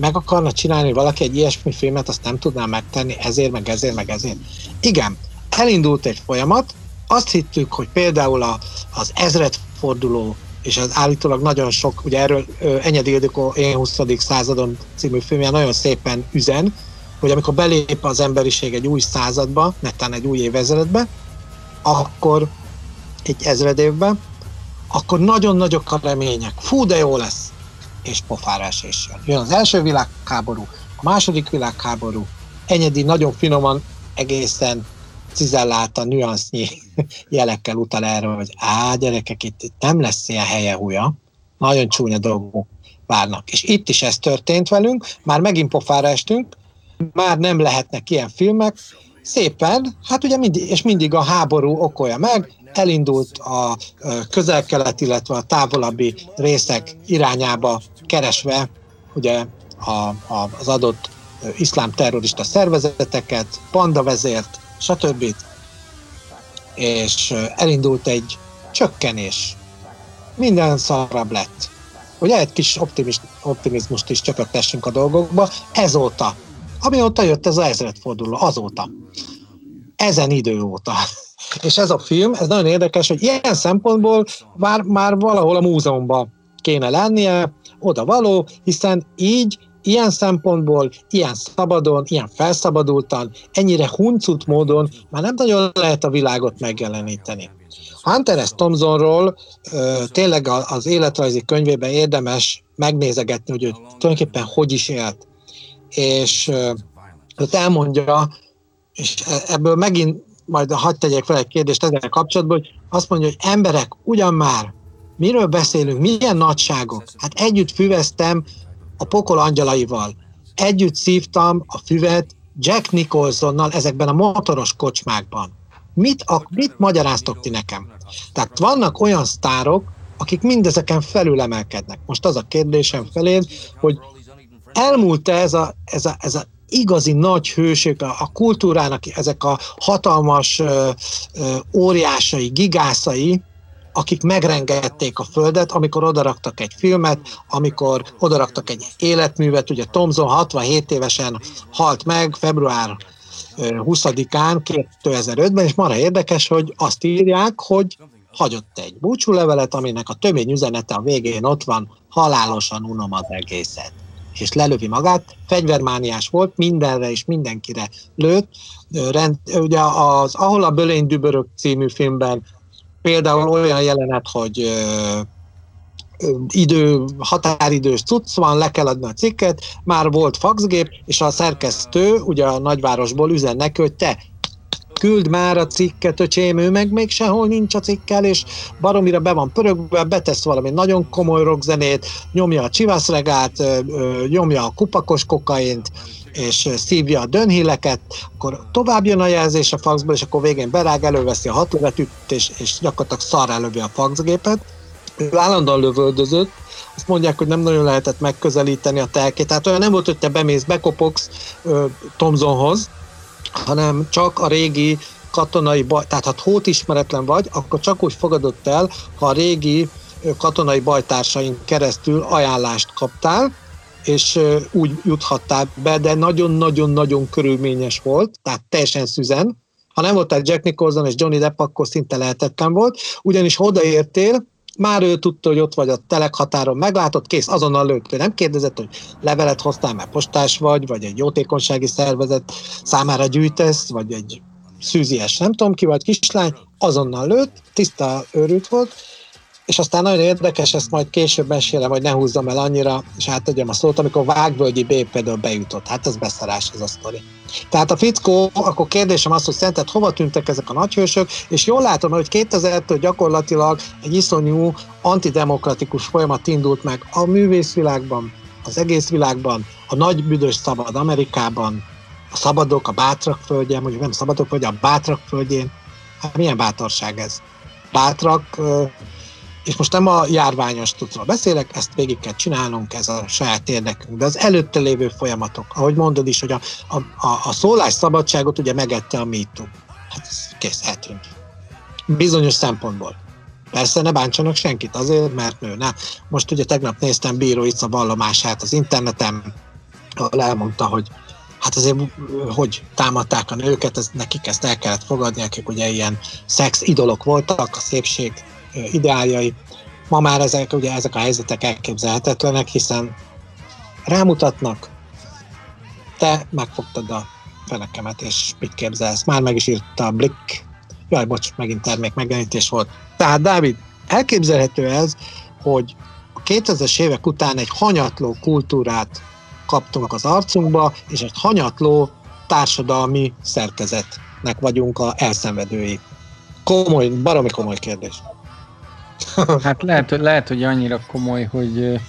[0.00, 4.10] meg akarna csinálni valaki egy ilyesmi filmet, azt nem tudná megtenni ezért, meg ezért, meg
[4.10, 4.38] ezért.
[4.80, 5.16] Igen,
[5.50, 6.74] elindult egy folyamat,
[7.06, 8.58] azt hittük, hogy például a,
[8.94, 9.12] az
[9.78, 12.44] ezredforduló, és az állítólag nagyon sok, ugye erről
[12.82, 13.98] Enyedi Ildikó Én 20.
[14.18, 16.74] századon című filmje nagyon szépen üzen,
[17.20, 21.06] hogy amikor belép az emberiség egy új századba, netán egy új évezredbe,
[21.82, 22.48] akkor
[23.24, 24.20] egy ezredévben,
[24.88, 26.52] akkor nagyon nagyok a remények.
[26.58, 27.52] Fú, de jó lesz!
[28.02, 29.20] és pofárás is jön.
[29.24, 30.66] Jön az első világháború,
[30.96, 32.26] a második világháború,
[32.66, 33.82] Enyedi nagyon finoman,
[34.14, 34.86] egészen
[35.38, 36.68] cizellálta, nüansznyi
[37.28, 41.14] jelekkel utal erről, hogy á, gyerekek, itt, itt nem lesz ilyen helye húja,
[41.58, 42.66] nagyon csúnya dolgok
[43.06, 43.50] várnak.
[43.50, 46.56] És itt is ez történt velünk, már megint pofára estünk,
[47.12, 48.76] már nem lehetnek ilyen filmek,
[49.22, 53.76] szépen, hát ugye mindig, és mindig a háború okolja meg, elindult a
[54.30, 58.70] közel-kelet, illetve a távolabbi részek irányába keresve
[59.14, 59.44] ugye
[59.78, 59.90] a,
[60.34, 61.10] a, az adott
[61.56, 65.34] iszlám terrorista szervezeteket, panda vezért, stb.
[66.74, 68.38] És elindult egy
[68.72, 69.56] csökkenés.
[70.34, 71.70] Minden szarabb lett.
[72.18, 72.80] Ugye egy kis
[73.42, 75.48] optimizmust is csöpögtessünk a dolgokba.
[75.72, 76.34] Ezóta,
[76.80, 78.90] amióta jött ez az ezredforduló, azóta.
[79.96, 80.92] Ezen idő óta.
[81.62, 84.24] És ez a film, ez nagyon érdekes, hogy ilyen szempontból
[84.56, 89.58] már, már valahol a múzeumban kéne lennie, oda való, hiszen így
[89.88, 96.60] ilyen szempontból, ilyen szabadon, ilyen felszabadultan, ennyire huncut módon már nem nagyon lehet a világot
[96.60, 97.50] megjeleníteni.
[98.02, 98.50] Hunter S.
[98.50, 99.36] Thompsonról
[100.12, 105.26] tényleg az életrajzi könyvében érdemes megnézegetni, hogy ő tulajdonképpen hogy is élt.
[105.90, 106.72] És ö,
[107.40, 108.28] ott elmondja,
[108.92, 113.28] és e, ebből megint majd hagyd tegyek fel egy kérdést ezzel kapcsolatban, hogy azt mondja,
[113.28, 114.74] hogy emberek, ugyan már
[115.16, 117.04] miről beszélünk, milyen nagyságok?
[117.16, 118.44] Hát együtt füveztem
[118.98, 120.14] a pokol angyalaival,
[120.54, 125.52] együtt szívtam a füvet Jack Nicholsonnal ezekben a motoros kocsmákban.
[125.94, 127.92] Mit, a, mit magyaráztok ti nekem?
[128.32, 129.84] Tehát vannak olyan sztárok,
[130.16, 131.98] akik mindezeken felülemelkednek.
[132.06, 133.46] Most az a kérdésem feléd,
[133.80, 133.98] hogy
[134.72, 140.58] elmúlt-e ez a, ez a, ez a igazi nagy hősök, a, kultúrának ezek a hatalmas
[140.58, 140.90] ö,
[141.74, 143.42] óriásai, gigászai,
[143.98, 147.18] akik megrengették a Földet, amikor odaraktak egy filmet,
[147.48, 151.40] amikor odaraktak egy életművet, ugye Thomson 67 évesen
[151.72, 152.96] halt meg, február
[153.56, 157.96] 20-án 2005-ben, és marha érdekes, hogy azt írják, hogy
[158.32, 163.92] hagyott egy búcsúlevelet, aminek a tömény üzenete a végén ott van, halálosan unom az egészet
[164.40, 165.36] és lelövi magát.
[165.46, 168.48] Fegyvermániás volt, mindenre és mindenkire lőtt.
[169.10, 172.42] Rend, ugye az Ahol a Bölény dübörök című filmben
[173.08, 174.72] például olyan jelenet, hogy
[176.48, 182.20] idő, határidős cucc van, le kell adni a cikket, már volt faxgép, és a szerkesztő,
[182.20, 184.18] ugye a nagyvárosból üzen neki, hogy te
[185.00, 188.44] küld már a cikket, öcsém, ő meg még sehol nincs a cikkel, és
[188.80, 193.62] baromira be van pörögve, betesz valami nagyon komoly rockzenét, nyomja a csivászregát,
[194.28, 195.90] nyomja a kupakos kokaint,
[196.38, 198.00] és szívja a dönhilleket,
[198.34, 202.50] akkor tovább jön a jelzés a faxból, és akkor végén berág, előveszi a hatóvetűt, és,
[202.58, 204.58] és gyakorlatilag szar elővi a faxgépet.
[205.16, 206.50] Ő állandóan lövöldözött,
[206.96, 209.46] azt mondják, hogy nem nagyon lehetett megközelíteni a telkét.
[209.46, 211.30] Tehát olyan nem volt, hogy te bemész, bekopogsz
[212.16, 212.88] Tomzonhoz,
[213.52, 214.98] hanem csak a régi
[215.30, 219.88] katonai baj, tehát ha hót ismeretlen vagy, akkor csak úgy fogadott el, ha a régi
[220.38, 223.52] katonai bajtársaink keresztül ajánlást kaptál,
[224.08, 224.38] és
[224.72, 229.56] úgy juthattál be, de nagyon-nagyon-nagyon körülményes volt, tehát teljesen szüzen.
[229.94, 234.44] Ha nem voltál Jack Nicholson és Johnny Depp, akkor szinte lehetetlen volt, ugyanis odaértél,
[234.78, 238.16] már ő tudta, hogy ott vagy a telekhatáron, meglátott, kész, azonnal lőtt.
[238.16, 238.88] Nem kérdezett, hogy
[239.20, 242.52] levelet hoztál, mert postás vagy, vagy egy jótékonysági szervezet
[242.84, 244.42] számára gyűjtesz, vagy egy
[244.80, 248.94] szűzies, nem tudom ki, vagy kislány, azonnal lőtt, tiszta őrült volt,
[249.68, 253.68] és aztán nagyon érdekes, ezt majd később mesélem, hogy ne húzzam el annyira, és átadjam
[253.68, 255.86] a szót, amikor Vágvölgyi B például bejutott.
[255.86, 257.22] Hát ez beszarás ez a sztori.
[257.68, 261.82] Tehát a fickó, akkor kérdésem az, hogy szerinted hova tűntek ezek a nagyhősök, és jól
[261.82, 268.32] látom, hogy 2000-től gyakorlatilag egy iszonyú antidemokratikus folyamat indult meg a művészvilágban,
[268.64, 271.84] az egész világban, a nagy büdös szabad Amerikában,
[272.32, 275.70] a szabadok, a bátrak földjén, mondjuk nem szabadok, vagy a bátrak földjén.
[276.20, 277.42] Hát milyen bátorság ez?
[277.92, 278.58] Bátrak
[279.68, 284.18] és most nem a járványos tudról beszélek, ezt végig kell csinálnunk, ez a saját érdekünk.
[284.18, 288.72] De az előtte lévő folyamatok, ahogy mondod is, hogy a, a, a, a szólásszabadságot ugye
[288.72, 289.66] megette a MeToo.
[290.10, 291.26] Hát ez kész, eltűnt.
[292.06, 293.16] Bizonyos szempontból.
[293.70, 295.76] Persze ne bántsanak senkit azért, mert nő.
[295.76, 295.90] Ne.
[296.28, 299.54] Most ugye tegnap néztem Bíró Ica vallomását az interneten,
[300.14, 301.08] ahol elmondta, hogy
[301.60, 301.96] hát azért
[302.48, 307.24] hogy támadták a nőket, ez, nekik ezt el kellett fogadni, akik ugye ilyen szex idolok
[307.24, 308.32] voltak, a szépség
[308.72, 309.54] ideáljai.
[310.08, 313.14] Ma már ezek, ugye ezek a helyzetek elképzelhetetlenek, hiszen
[314.04, 314.88] rámutatnak,
[316.18, 317.26] te megfogtad a
[317.66, 319.24] fenekemet, és mit képzelsz?
[319.24, 320.66] Már meg is írta a Blick.
[321.08, 322.88] Jaj, bocs, megint termék megjelenítés volt.
[323.16, 325.16] Tehát, Dávid, elképzelhető ez,
[325.62, 325.96] hogy
[326.32, 329.22] a 2000-es évek után egy hanyatló kultúrát
[329.66, 332.10] kaptunk az arcunkba, és egy hanyatló
[332.46, 336.00] társadalmi szerkezetnek vagyunk a elszenvedői.
[336.64, 338.22] Komoly, baromi komoly kérdés.
[339.62, 342.00] Hát lehet, lehet, hogy annyira komoly, hogy,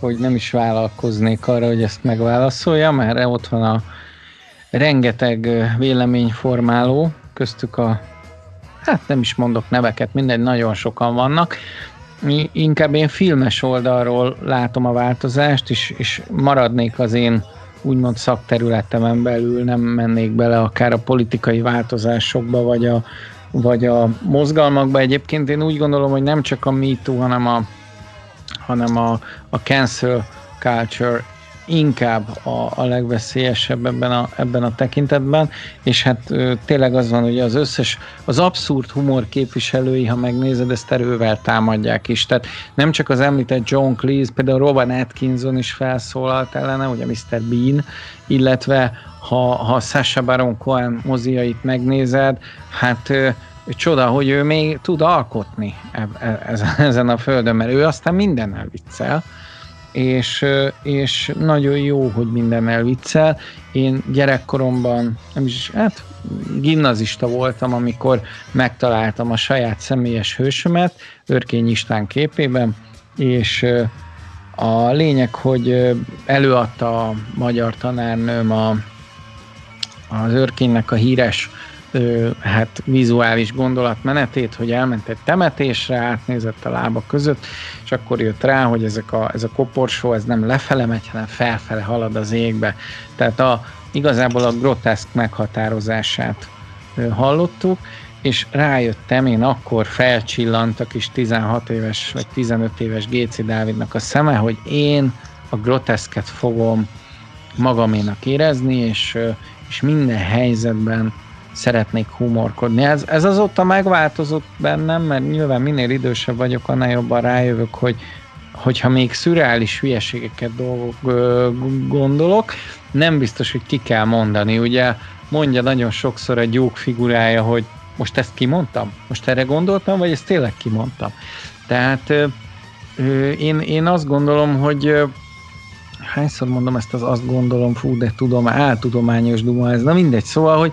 [0.00, 3.82] hogy nem is vállalkoznék arra, hogy ezt megválaszolja, mert ott van a
[4.70, 5.48] rengeteg
[5.78, 8.00] véleményformáló, köztük a,
[8.80, 11.56] hát nem is mondok neveket, mindegy, nagyon sokan vannak.
[12.52, 17.44] Inkább én filmes oldalról látom a változást, és, és maradnék az én
[17.82, 23.04] úgymond szakterületemen belül, nem mennék bele akár a politikai változásokba, vagy a,
[23.50, 25.00] vagy a mozgalmakban.
[25.00, 27.62] Egyébként én úgy gondolom, hogy nem csak a MeToo, hanem a,
[28.58, 29.18] hanem a,
[29.48, 30.26] a cancel
[30.58, 31.24] culture
[31.68, 35.50] inkább a, a legveszélyesebb ebben a, ebben a tekintetben,
[35.82, 40.92] és hát tényleg az van, hogy az összes, az abszurd humor képviselői, ha megnézed, ezt
[40.92, 42.26] erővel támadják is.
[42.26, 47.40] Tehát nem csak az említett John Cleese, például Robin Atkinson is felszólalt ellene, ugye Mr.
[47.40, 47.84] Bean,
[48.26, 52.38] illetve ha, ha Sasha Baron Cohen moziait megnézed,
[52.70, 53.12] hát
[53.68, 58.66] csoda, hogy ő még tud alkotni e, e, ezen a földön, mert ő aztán mindennel
[58.70, 59.22] viccel,
[59.98, 60.44] és,
[60.82, 63.38] és nagyon jó, hogy minden elviccel.
[63.72, 66.04] Én gyerekkoromban, nem is, hát
[66.60, 68.20] gimnazista voltam, amikor
[68.52, 70.94] megtaláltam a saját személyes hősömet,
[71.26, 72.76] Örkény István képében,
[73.16, 73.66] és
[74.54, 78.70] a lényeg, hogy előadta a magyar tanárnőm a,
[80.08, 81.50] az Örkénynek a híres
[82.40, 87.46] hát vizuális gondolatmenetét, hogy elment egy temetésre, átnézett a lába között,
[87.84, 91.26] és akkor jött rá, hogy ezek a, ez a koporsó, ez nem lefele megy, hanem
[91.26, 92.76] felfele halad az égbe.
[93.16, 96.48] Tehát a, igazából a groteszk meghatározását
[97.10, 97.78] hallottuk,
[98.22, 103.98] és rájöttem, én akkor felcsillant a kis 16 éves vagy 15 éves Géci Dávidnak a
[103.98, 105.12] szeme, hogy én
[105.48, 106.88] a groteszket fogom
[107.56, 109.18] magaménak érezni, és,
[109.68, 111.12] és minden helyzetben
[111.58, 112.82] szeretnék humorkodni.
[112.82, 117.96] Ez, ez azóta megváltozott bennem, mert nyilván minél idősebb vagyok, annál jobban rájövök, hogy
[118.52, 120.94] hogyha még szürreális hülyeségeket dolgok,
[121.88, 122.52] gondolok,
[122.90, 124.58] nem biztos, hogy ki kell mondani.
[124.58, 124.94] Ugye
[125.28, 127.64] mondja nagyon sokszor a gyók figurája, hogy
[127.96, 128.92] most ezt kimondtam?
[129.06, 131.12] Most erre gondoltam, vagy ezt tényleg kimondtam?
[131.66, 132.12] Tehát
[133.38, 135.02] én, én azt gondolom, hogy
[136.14, 140.58] hányszor mondom ezt az azt gondolom, fú, de tudom, áltudományos duma ez, na mindegy, szóval,
[140.58, 140.72] hogy,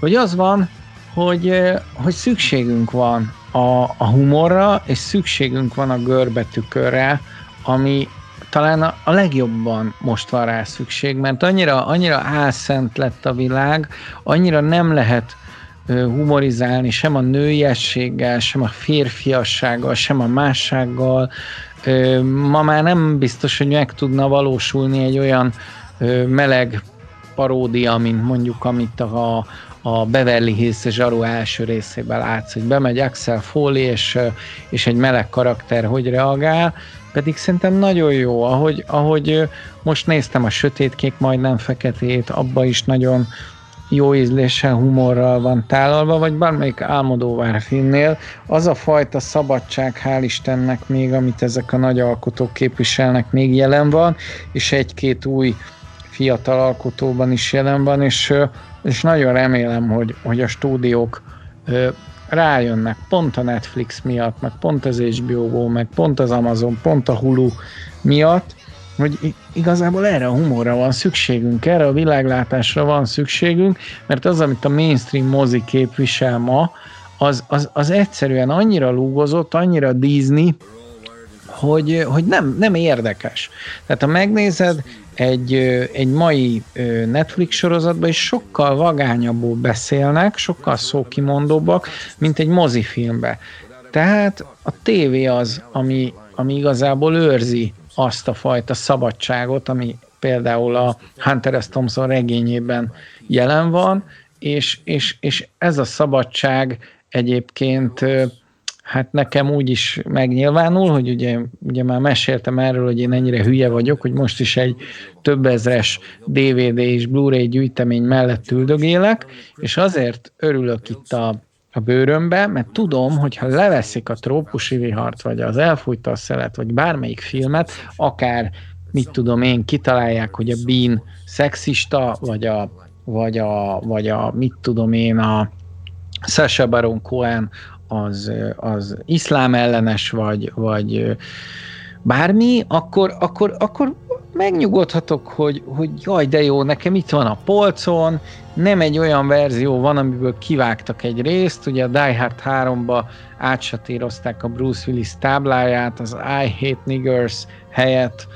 [0.00, 0.68] hogy az van,
[1.14, 1.54] hogy,
[1.92, 7.20] hogy szükségünk van a, a humorra, és szükségünk van a görbetükörre,
[7.62, 8.08] ami
[8.50, 13.88] talán a, a legjobban most van rá szükség, mert annyira, annyira álszent lett a világ,
[14.22, 15.36] annyira nem lehet
[15.86, 21.30] humorizálni sem a nőiességgel, sem a férfiassággal, sem a mássággal.
[22.22, 25.52] Ma már nem biztos, hogy meg tudna valósulni egy olyan
[26.26, 26.82] meleg
[27.34, 29.46] paródia, mint mondjuk, amit a,
[29.82, 34.18] a Beverly Hills Zsaru első részében látsz, hogy bemegy Axel Foley, és,
[34.68, 36.74] és egy meleg karakter hogy reagál,
[37.12, 39.48] pedig szerintem nagyon jó, ahogy, ahogy
[39.82, 43.26] most néztem a sötétkék, majdnem feketét, abba is nagyon
[43.88, 50.88] jó ízléssel, humorral van tálalva, vagy bármelyik álmodóvár filmnél, az a fajta szabadság, hál' Istennek
[50.88, 54.16] még, amit ezek a nagy alkotók képviselnek, még jelen van,
[54.52, 55.54] és egy-két új
[56.10, 58.34] fiatal alkotóban is jelen van, és,
[58.82, 61.22] és nagyon remélem, hogy, hogy a stúdiók
[62.28, 67.14] rájönnek pont a Netflix miatt, meg pont az HBO, meg pont az Amazon, pont a
[67.14, 67.48] Hulu
[68.00, 68.54] miatt,
[68.96, 74.64] hogy igazából erre a humorra van szükségünk, erre a világlátásra van szükségünk, mert az, amit
[74.64, 76.70] a mainstream mozi képvisel ma,
[77.18, 80.54] az, az, az egyszerűen annyira lúgozott, annyira Disney,
[81.46, 83.50] hogy, hogy nem, nem érdekes.
[83.86, 84.82] Tehát ha megnézed,
[85.20, 85.54] egy,
[85.92, 86.62] egy mai
[87.06, 93.38] Netflix sorozatban is sokkal vagányabbul beszélnek, sokkal szókimondóbbak, mint egy mozifilmbe.
[93.90, 100.96] Tehát a tévé az, ami, ami igazából őrzi azt a fajta szabadságot, ami például a
[101.16, 101.68] Hunter S.
[101.68, 102.92] Thompson regényében
[103.26, 104.04] jelen van,
[104.38, 108.04] és, és, és ez a szabadság egyébként
[108.90, 113.68] hát nekem úgy is megnyilvánul, hogy ugye, ugye már meséltem erről, hogy én ennyire hülye
[113.68, 114.76] vagyok, hogy most is egy
[115.22, 119.26] több ezres DVD és Blu-ray gyűjtemény mellett üldögélek,
[119.56, 125.22] és azért örülök itt a, a bőrömbe, mert tudom, hogy ha leveszik a trópusi vihart,
[125.22, 128.50] vagy az elfújta a szelet, vagy bármelyik filmet, akár
[128.90, 132.70] mit tudom én, kitalálják, hogy a Bean szexista, vagy a,
[133.04, 135.50] vagy a, vagy a mit tudom én, a
[136.26, 137.50] Sasha Baron Cohen
[137.90, 141.16] az, az iszlám ellenes, vagy, vagy
[142.02, 143.94] bármi, akkor, akkor, akkor
[144.32, 148.20] megnyugodhatok, hogy, hogy jaj, de jó, nekem itt van a polcon,
[148.54, 153.04] nem egy olyan verzió van, amiből kivágtak egy részt, ugye a Die Hard 3-ba
[153.38, 158.26] átsatírozták a Bruce Willis tábláját, az I Hate Niggers helyett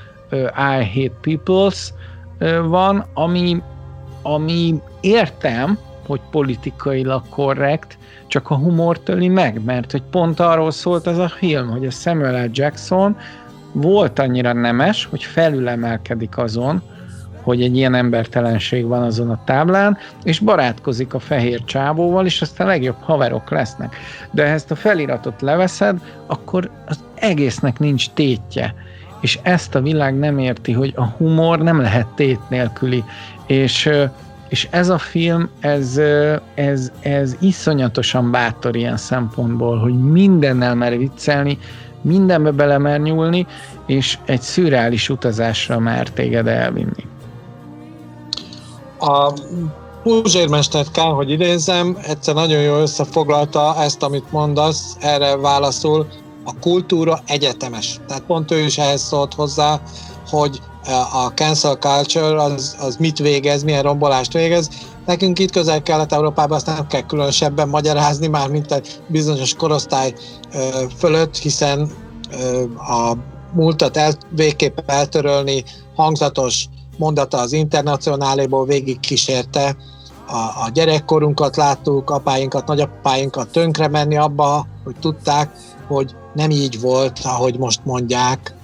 [0.56, 1.92] I Hate Peoples
[2.64, 3.62] van, ami,
[4.22, 7.98] ami értem, hogy politikailag korrekt,
[8.34, 11.90] csak a humor töli meg, mert hogy pont arról szólt ez a film, hogy a
[11.90, 12.50] Samuel L.
[12.52, 13.16] Jackson
[13.72, 16.82] volt annyira nemes, hogy felülemelkedik azon,
[17.42, 22.66] hogy egy ilyen embertelenség van azon a táblán, és barátkozik a fehér csávóval, és aztán
[22.66, 23.96] legjobb haverok lesznek.
[24.30, 28.74] De ha ezt a feliratot leveszed, akkor az egésznek nincs tétje.
[29.20, 33.04] És ezt a világ nem érti, hogy a humor nem lehet tét nélküli.
[33.46, 33.90] És
[34.54, 36.00] és ez a film, ez,
[36.54, 41.58] ez, ez iszonyatosan bátor ilyen szempontból, hogy mindennel mer viccelni,
[42.00, 43.46] mindenbe belemer nyúlni,
[43.86, 47.06] és egy szürreális utazásra már téged elvinni.
[48.98, 49.32] A
[50.02, 56.06] Puzsérmestert kell, hogy idézem, egyszer nagyon jól összefoglalta ezt, amit mondasz, erre válaszul,
[56.44, 58.00] a kultúra egyetemes.
[58.06, 59.80] Tehát pont ő is ehhez szólt hozzá,
[60.28, 60.60] hogy
[61.12, 64.68] a cancel culture az, az mit végez, milyen rombolást végez.
[65.06, 70.14] Nekünk itt közel-kelet-európában azt nem kell különösebben magyarázni már, mint egy bizonyos korosztály
[70.96, 71.90] fölött, hiszen
[72.76, 73.12] a
[73.52, 75.64] múltat el, végképp eltörölni
[75.94, 76.66] hangzatos
[76.96, 79.76] mondata az internacionáléból végig kísérte,
[80.26, 85.50] a, a gyerekkorunkat láttuk, apáinkat, nagyapáinkat tönkre menni abba, hogy tudták,
[85.88, 88.54] hogy nem így volt, ahogy most mondják,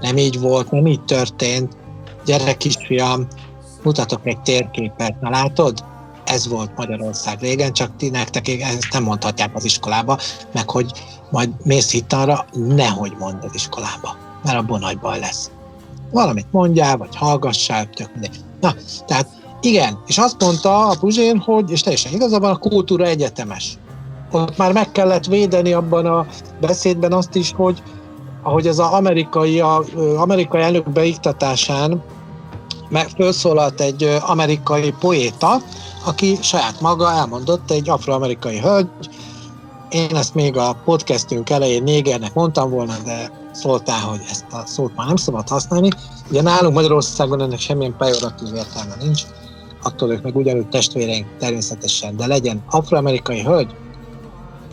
[0.00, 1.76] nem így volt, nem így történt.
[2.24, 3.26] Gyere kisfiam,
[3.82, 5.84] mutatok egy térképet, na látod?
[6.24, 10.18] Ez volt Magyarország régen, csak ti nektek ezt nem mondhatják az iskolába,
[10.52, 10.92] meg hogy
[11.30, 15.50] majd mész itt arra, nehogy mondd az iskolába, mert abból nagy baj lesz.
[16.10, 18.40] Valamit mondjál, vagy hallgassál, tök mindegy.
[18.60, 18.74] Na,
[19.06, 19.28] tehát
[19.60, 23.78] igen, és azt mondta a Puzsén, hogy, és teljesen igazabban a kultúra egyetemes.
[24.32, 26.26] Ott már meg kellett védeni abban a
[26.60, 27.82] beszédben azt is, hogy
[28.42, 29.84] ahogy ez az amerikai, a,
[30.16, 32.02] amerikai elnök beiktatásán
[32.88, 35.56] meg felszólalt egy amerikai poéta,
[36.04, 38.88] aki saját maga elmondott, egy afroamerikai hölgy,
[39.90, 44.96] én ezt még a podcastünk elején négernek mondtam volna, de szóltál, hogy ezt a szót
[44.96, 45.88] már nem szabad használni.
[46.30, 49.22] Ugye nálunk Magyarországon ennek semmilyen pejoratív értelme nincs,
[49.82, 53.74] attól ők meg ugyanúgy testvéreink természetesen, de legyen afroamerikai hölgy,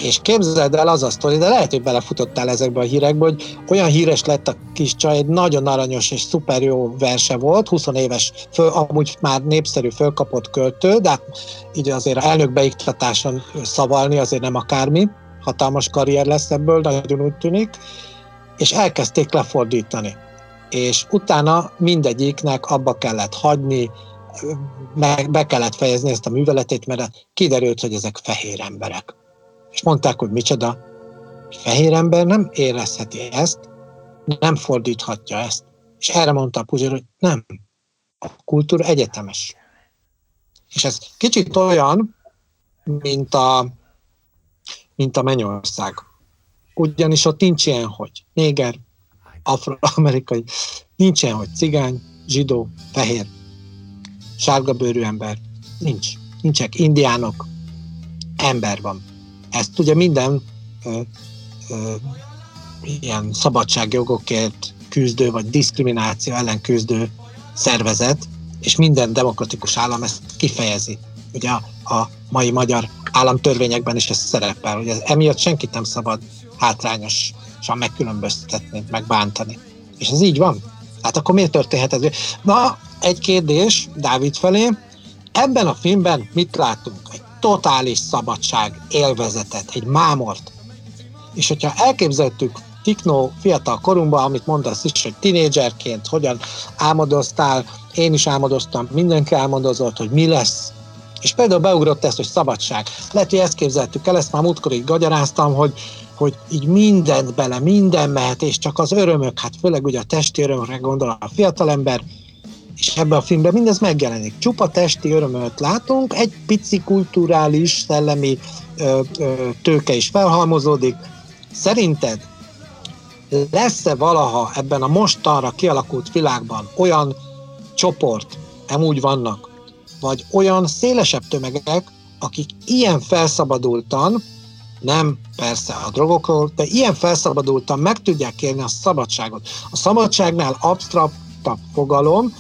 [0.04, 3.88] és képzeld el az a sztori, de lehet, hogy belefutottál ezekbe a hírekbe, hogy olyan
[3.88, 8.32] híres lett a kis csaj, egy nagyon aranyos és szuper jó verse volt, 20 éves,
[8.52, 11.24] föl, amúgy már népszerű fölkapott költő, de hát
[11.74, 15.08] így azért elnökbeiktatáson szavalni azért nem akármi,
[15.42, 17.70] hatalmas karrier lesz ebből, nagyon úgy tűnik,
[18.58, 20.16] és elkezdték lefordítani.
[20.70, 23.92] És utána mindegyiknek abba kellett hagyni,
[24.96, 29.16] meg be kellett fejezni ezt a műveletét, mert kiderült, hogy ezek fehér emberek
[29.78, 30.78] és mondták, hogy micsoda,
[31.50, 33.60] fehér ember nem érezheti ezt,
[34.40, 35.64] nem fordíthatja ezt.
[36.00, 37.46] És erre mondta a Puzsér, hogy nem,
[38.20, 39.56] a kultúra egyetemes.
[40.74, 42.16] És ez kicsit olyan,
[42.84, 43.68] mint a,
[44.96, 45.94] mint a Mennyország.
[46.74, 48.76] Ugyanis ott nincs ilyen, hogy néger,
[49.44, 50.44] afroamerikai,
[50.96, 53.26] nincs ilyen, hogy cigány, zsidó, fehér,
[54.38, 55.38] sárga bőrű ember.
[55.80, 56.08] Nincs.
[56.42, 57.46] Nincsenek indiánok.
[58.38, 59.07] Ember van.
[59.58, 60.42] Ezt ugye minden
[60.86, 61.00] ö,
[61.70, 61.96] ö,
[63.02, 67.10] ilyen szabadságjogokért küzdő, vagy diszkrimináció ellen küzdő
[67.54, 68.18] szervezet,
[68.62, 70.98] és minden demokratikus állam ezt kifejezi.
[71.34, 76.20] Ugye a, a mai magyar államtörvényekben is ez szerepel, hogy ez, emiatt senkit nem szabad
[76.58, 79.60] hátrányosan megkülönböztetni, megbántani.
[79.98, 80.64] És ez így van.
[81.02, 82.02] Hát akkor miért történhet ez?
[82.42, 84.70] Na, egy kérdés Dávid felé.
[85.32, 87.00] Ebben a filmben mit látunk?
[87.12, 90.52] Egy totális szabadság élvezetet, egy mámort.
[91.34, 92.52] És hogyha elképzeltük
[92.88, 96.40] Tiknó fiatal korunkban, amit mondasz is, hogy tinédzserként hogyan
[96.78, 100.72] álmodoztál, én is álmodoztam, mindenki álmodozott, hogy mi lesz.
[101.22, 102.86] És például beugrott ezt, hogy szabadság.
[103.12, 105.74] Lehet, hogy ezt képzeltük el, ezt már múltkor így gagyaráztam, hogy,
[106.16, 110.42] hogy így mindent bele, minden mehet, és csak az örömök, hát főleg ugye a testi
[110.42, 112.02] örömökre gondol a fiatalember,
[112.78, 114.38] és ebben a filmben mindez megjelenik.
[114.38, 118.40] Csupa testi örömöt látunk, egy pici kulturális, szellemi
[118.78, 120.96] ö, ö, tőke is felhalmozódik.
[121.54, 122.20] Szerinted
[123.52, 127.16] lesz-e valaha ebben a mostanra kialakult világban olyan
[127.76, 129.50] csoport, nem úgy vannak,
[130.00, 134.24] vagy olyan szélesebb tömegek, akik ilyen felszabadultan,
[134.80, 139.48] nem persze a drogokról, de ilyen felszabadultan meg tudják élni a szabadságot.
[139.72, 142.34] A szabadságnál absztraktabb fogalom,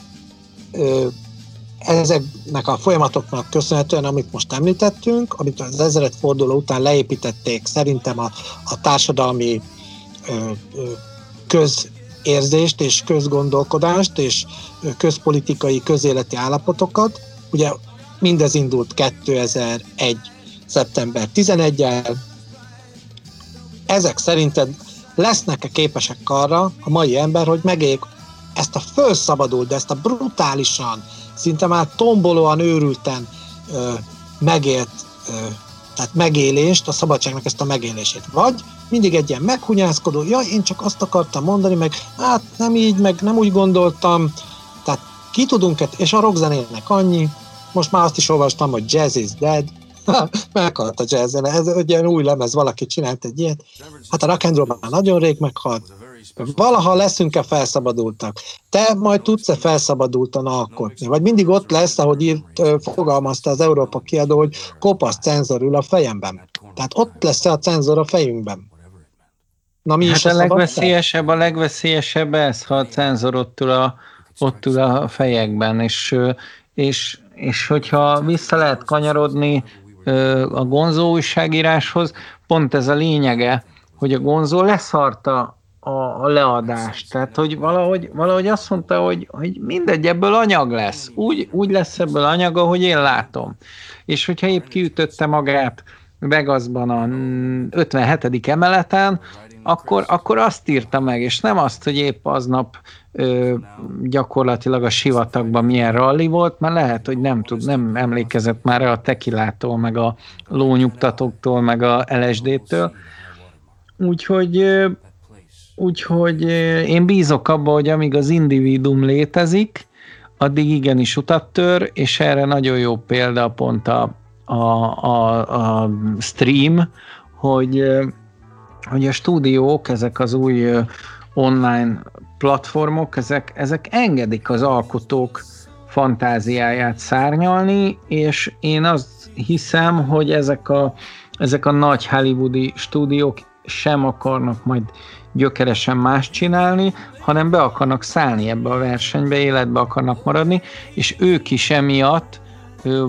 [1.79, 8.31] ezeknek a folyamatoknak köszönhetően, amit most említettünk, amit az ezeret forduló után leépítették szerintem a,
[8.63, 9.61] a társadalmi
[10.27, 10.91] ö, ö,
[11.47, 14.45] közérzést és közgondolkodást és
[14.97, 17.19] közpolitikai, közéleti állapotokat.
[17.51, 17.71] Ugye
[18.19, 20.17] mindez indult 2001.
[20.65, 22.15] szeptember 11-el.
[23.85, 24.75] Ezek szerinted
[25.15, 27.99] lesznek-e képesek arra a mai ember, hogy megéljék
[28.57, 31.03] ezt a felszabadult, de ezt a brutálisan,
[31.33, 33.27] szinte már tombolóan, őrülten
[33.73, 33.93] ö,
[34.39, 34.89] megélt,
[35.29, 35.31] ö,
[35.95, 38.23] tehát megélést, a szabadságnak ezt a megélését.
[38.31, 42.97] Vagy mindig egy ilyen meghunyászkodó, ja, én csak azt akartam mondani, meg hát nem így,
[42.97, 44.33] meg nem úgy gondoltam,
[44.83, 44.99] tehát
[45.31, 47.29] ki tudunk, és a rockzenének annyi,
[47.71, 49.65] most már azt is olvastam, hogy jazz is dead,
[50.53, 53.63] meghalt a jazz ez egy ilyen új lemez, valaki csinált egy ilyet.
[54.09, 55.83] Hát a rock and roll már nagyon rég meghalt,
[56.55, 58.37] Valaha leszünk-e felszabadultak?
[58.69, 61.07] Te majd tudsz-e felszabadultan alkotni?
[61.07, 65.81] Vagy mindig ott lesz, ahogy írt, fogalmazta az Európa kiadó, hogy kopasz cenzor ül a
[65.81, 66.49] fejemben.
[66.75, 68.71] Tehát ott lesz-e a cenzor a fejünkben?
[69.81, 73.71] Na mi hát is a, a legveszélyesebb, a legveszélyesebb ez, ha a cenzor ott ül
[73.71, 73.95] a,
[74.39, 76.19] ott ül a fejekben, és,
[76.73, 79.63] és, és hogyha vissza lehet kanyarodni
[80.51, 82.13] a gonzó újságíráshoz,
[82.47, 83.63] pont ez a lényege,
[83.95, 85.56] hogy a gonzó leszarta
[85.87, 87.11] a, a leadást.
[87.11, 91.11] Tehát, hogy valahogy, valahogy azt mondta, hogy, hogy mindegy, ebből anyag lesz.
[91.15, 93.55] Úgy, úgy lesz ebből anyag, ahogy én látom.
[94.05, 95.83] És hogyha épp kiütötte magát
[96.19, 97.07] Vegasban a
[97.77, 98.47] 57.
[98.47, 99.19] emeleten,
[99.63, 102.77] akkor, akkor azt írta meg, és nem azt, hogy épp aznap
[103.11, 103.55] ö,
[104.03, 109.01] gyakorlatilag a sivatagban milyen ralli volt, mert lehet, hogy nem tud, nem emlékezett már a
[109.01, 110.15] tekilától, meg a
[110.47, 112.91] lónyugtatóktól, meg a LSD-től.
[113.97, 114.57] Úgyhogy
[115.79, 116.41] Úgyhogy
[116.87, 119.87] én bízok abba, hogy amíg az individuum létezik,
[120.37, 124.55] addig igenis utat tör, és erre nagyon jó példa pont a, a,
[125.03, 125.89] a, a
[126.19, 126.89] stream,
[127.35, 127.83] hogy,
[128.83, 130.69] hogy a stúdiók, ezek az új
[131.33, 132.01] online
[132.37, 135.41] platformok, ezek, ezek engedik az alkotók
[135.87, 140.93] fantáziáját szárnyalni, és én azt hiszem, hogy ezek a,
[141.37, 144.83] ezek a nagy hollywoodi stúdiók sem akarnak majd
[145.37, 150.61] gyökeresen más csinálni, hanem be akarnak szállni ebbe a versenybe, életbe akarnak maradni,
[150.93, 152.39] és ők is emiatt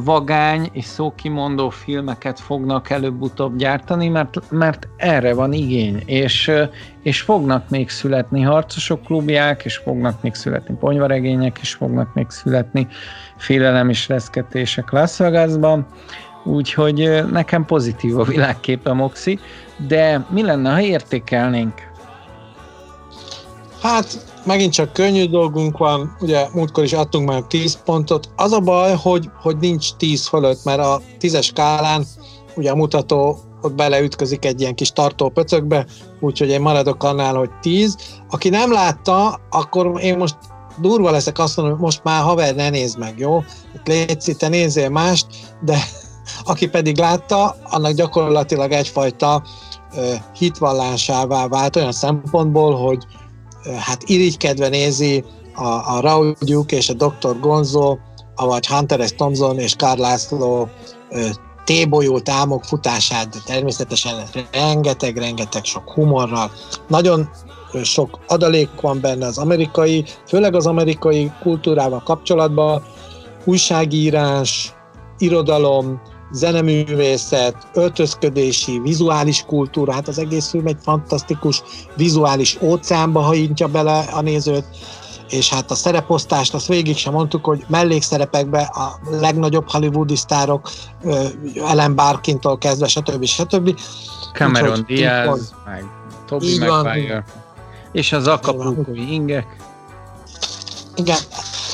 [0.04, 6.50] vagány és szókimondó filmeket fognak előbb-utóbb gyártani, mert, mert erre van igény, és,
[7.02, 12.86] és fognak még születni harcosok klubják, és fognak még születni ponyvaregények, és fognak még születni
[13.36, 15.86] félelem és reszketések Las Vegasban,
[16.44, 19.38] úgyhogy nekem pozitív a világképe Moxi,
[19.86, 21.87] de mi lenne, ha értékelnénk
[23.80, 28.28] Hát megint csak könnyű dolgunk van, ugye múltkor is adtunk már 10 pontot.
[28.36, 32.04] Az a baj, hogy, hogy nincs 10 fölött, mert a 10-es skálán
[32.56, 35.86] ugye a mutató ott beleütközik egy ilyen kis tartó pöcökbe,
[36.20, 37.96] úgyhogy én maradok annál, hogy 10.
[38.30, 40.36] Aki nem látta, akkor én most
[40.80, 43.42] durva leszek azt mondom, hogy most már haver, ne nézd meg, jó?
[43.84, 45.26] Légy te nézzél mást,
[45.60, 45.78] de
[46.44, 49.42] aki pedig látta, annak gyakorlatilag egyfajta
[50.38, 53.04] hitvallásává vált olyan szempontból, hogy,
[53.76, 55.24] hát irigykedve nézi
[55.54, 57.40] a, a Raúl Duke és a Dr.
[57.40, 57.98] Gonzo,
[58.36, 59.12] vagy Hunter S.
[59.12, 60.68] Thompson és Karl László
[61.64, 64.14] T-bolyó támok futását, de természetesen
[64.52, 66.50] rengeteg-rengeteg sok humorral.
[66.88, 67.30] Nagyon
[67.82, 72.82] sok adalék van benne az amerikai, főleg az amerikai kultúrával kapcsolatban,
[73.44, 74.72] újságírás,
[75.18, 76.00] irodalom,
[76.32, 81.62] zeneművészet, öltözködési, vizuális kultúra, hát az egész film egy fantasztikus
[81.96, 84.64] vizuális óceánba hajintja bele a nézőt,
[85.30, 90.70] és hát a szereposztást, azt végig sem mondtuk, hogy mellékszerepekbe a legnagyobb hollywoodi sztárok,
[91.54, 93.24] Ellen Barkintól kezdve, stb.
[93.24, 93.80] stb.
[94.32, 95.84] Cameron Úgyhogy Diaz, meg
[96.26, 97.24] Toby Maguire,
[97.92, 99.56] és az akapulkói ingek.
[100.94, 101.18] Igen,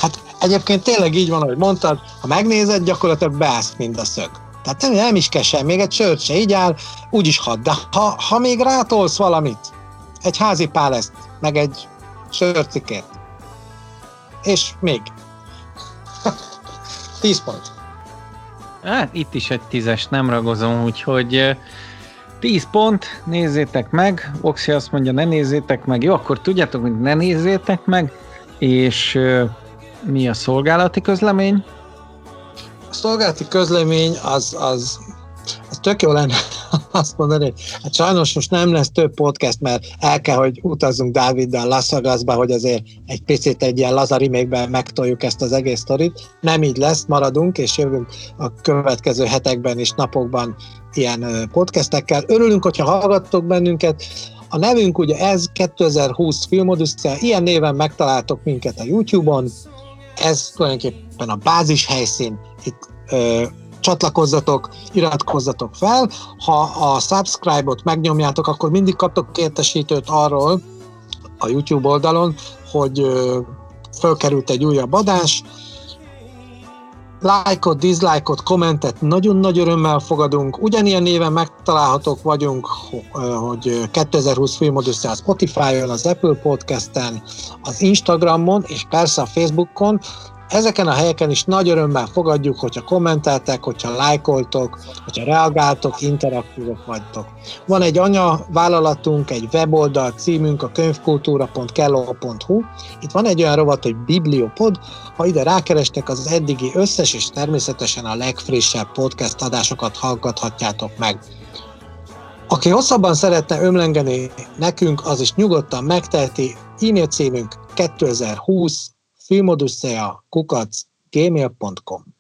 [0.01, 4.31] hát egyébként tényleg így van, ahogy mondtad, ha megnézed, gyakorlatilag beállsz mind a szög.
[4.65, 6.75] Tehát nem, nem is kell sem, még egy sört se így áll,
[7.11, 7.63] úgyis hadd.
[7.63, 9.73] De ha, ha még rátolsz valamit,
[10.23, 11.89] egy házi páleszt, meg egy
[12.31, 13.05] sörcikét,
[14.43, 15.01] és még.
[17.21, 17.73] Tíz pont.
[18.83, 21.57] Hát itt is egy tízes, nem ragozom, úgyhogy
[22.41, 27.15] 10 pont, nézzétek meg, Oxi azt mondja, ne nézzétek meg, jó, akkor tudjátok, hogy ne
[27.15, 28.13] nézzétek meg,
[28.59, 29.19] és
[30.03, 31.65] mi a szolgálati közlemény?
[32.95, 34.99] A szolgálati közlemény az, az,
[35.71, 36.35] az tök jó lenne
[36.91, 41.13] azt mondani, hogy hát sajnos most nem lesz több podcast, mert el kell, hogy utazzunk
[41.13, 41.91] Dáviddal Las
[42.27, 46.37] hogy azért egy picit egy ilyen lazarimékben megtoljuk ezt az egész sztorit.
[46.41, 48.07] Nem így lesz, maradunk, és jövünk
[48.39, 50.57] a következő hetekben és napokban
[50.93, 52.23] ilyen podcastekkel.
[52.27, 54.05] Örülünk, hogyha hallgattok bennünket.
[54.49, 59.49] A nevünk ugye ez 2020 Filmodusszia, ilyen néven megtaláltok minket a YouTube-on,
[60.17, 63.45] ez tulajdonképpen a bázis helyszín, itt ö,
[63.81, 66.11] csatlakozzatok, iratkozzatok fel.
[66.45, 70.61] Ha a subscribe-ot megnyomjátok, akkor mindig kaptok értesítőt arról
[71.39, 72.35] a YouTube oldalon,
[72.71, 73.41] hogy ö,
[73.99, 75.43] fölkerült egy újabb adás.
[77.25, 80.63] Lájkot, diszlájkot, kommentet nagyon nagy örömmel fogadunk.
[80.63, 82.67] Ugyanilyen néven megtalálhatók vagyunk,
[83.41, 87.23] hogy 2020 Filmoduszi a Spotify-on, az Apple Podcast-en,
[87.63, 90.01] az Instagramon, és persze a Facebookon.
[90.55, 97.27] Ezeken a helyeken is nagy örömmel fogadjuk, hogyha kommenteltek, hogyha lájkoltok, hogyha reagáltok, interaktívok vagytok.
[97.67, 102.61] Van egy anya vállalatunk, egy weboldal címünk, a könyvkultúra.kello.hu.
[103.01, 104.79] Itt van egy olyan rovat, hogy Bibliopod.
[105.17, 111.19] Ha ide rákerestek, az, eddigi összes és természetesen a legfrissebb podcast adásokat hallgathatjátok meg.
[112.49, 116.55] Aki hosszabban szeretne ömlengeni nekünk, az is nyugodtan megteheti.
[116.81, 118.94] E-mail címünk 2020
[119.27, 122.14] filmodusszea kukac gmail.com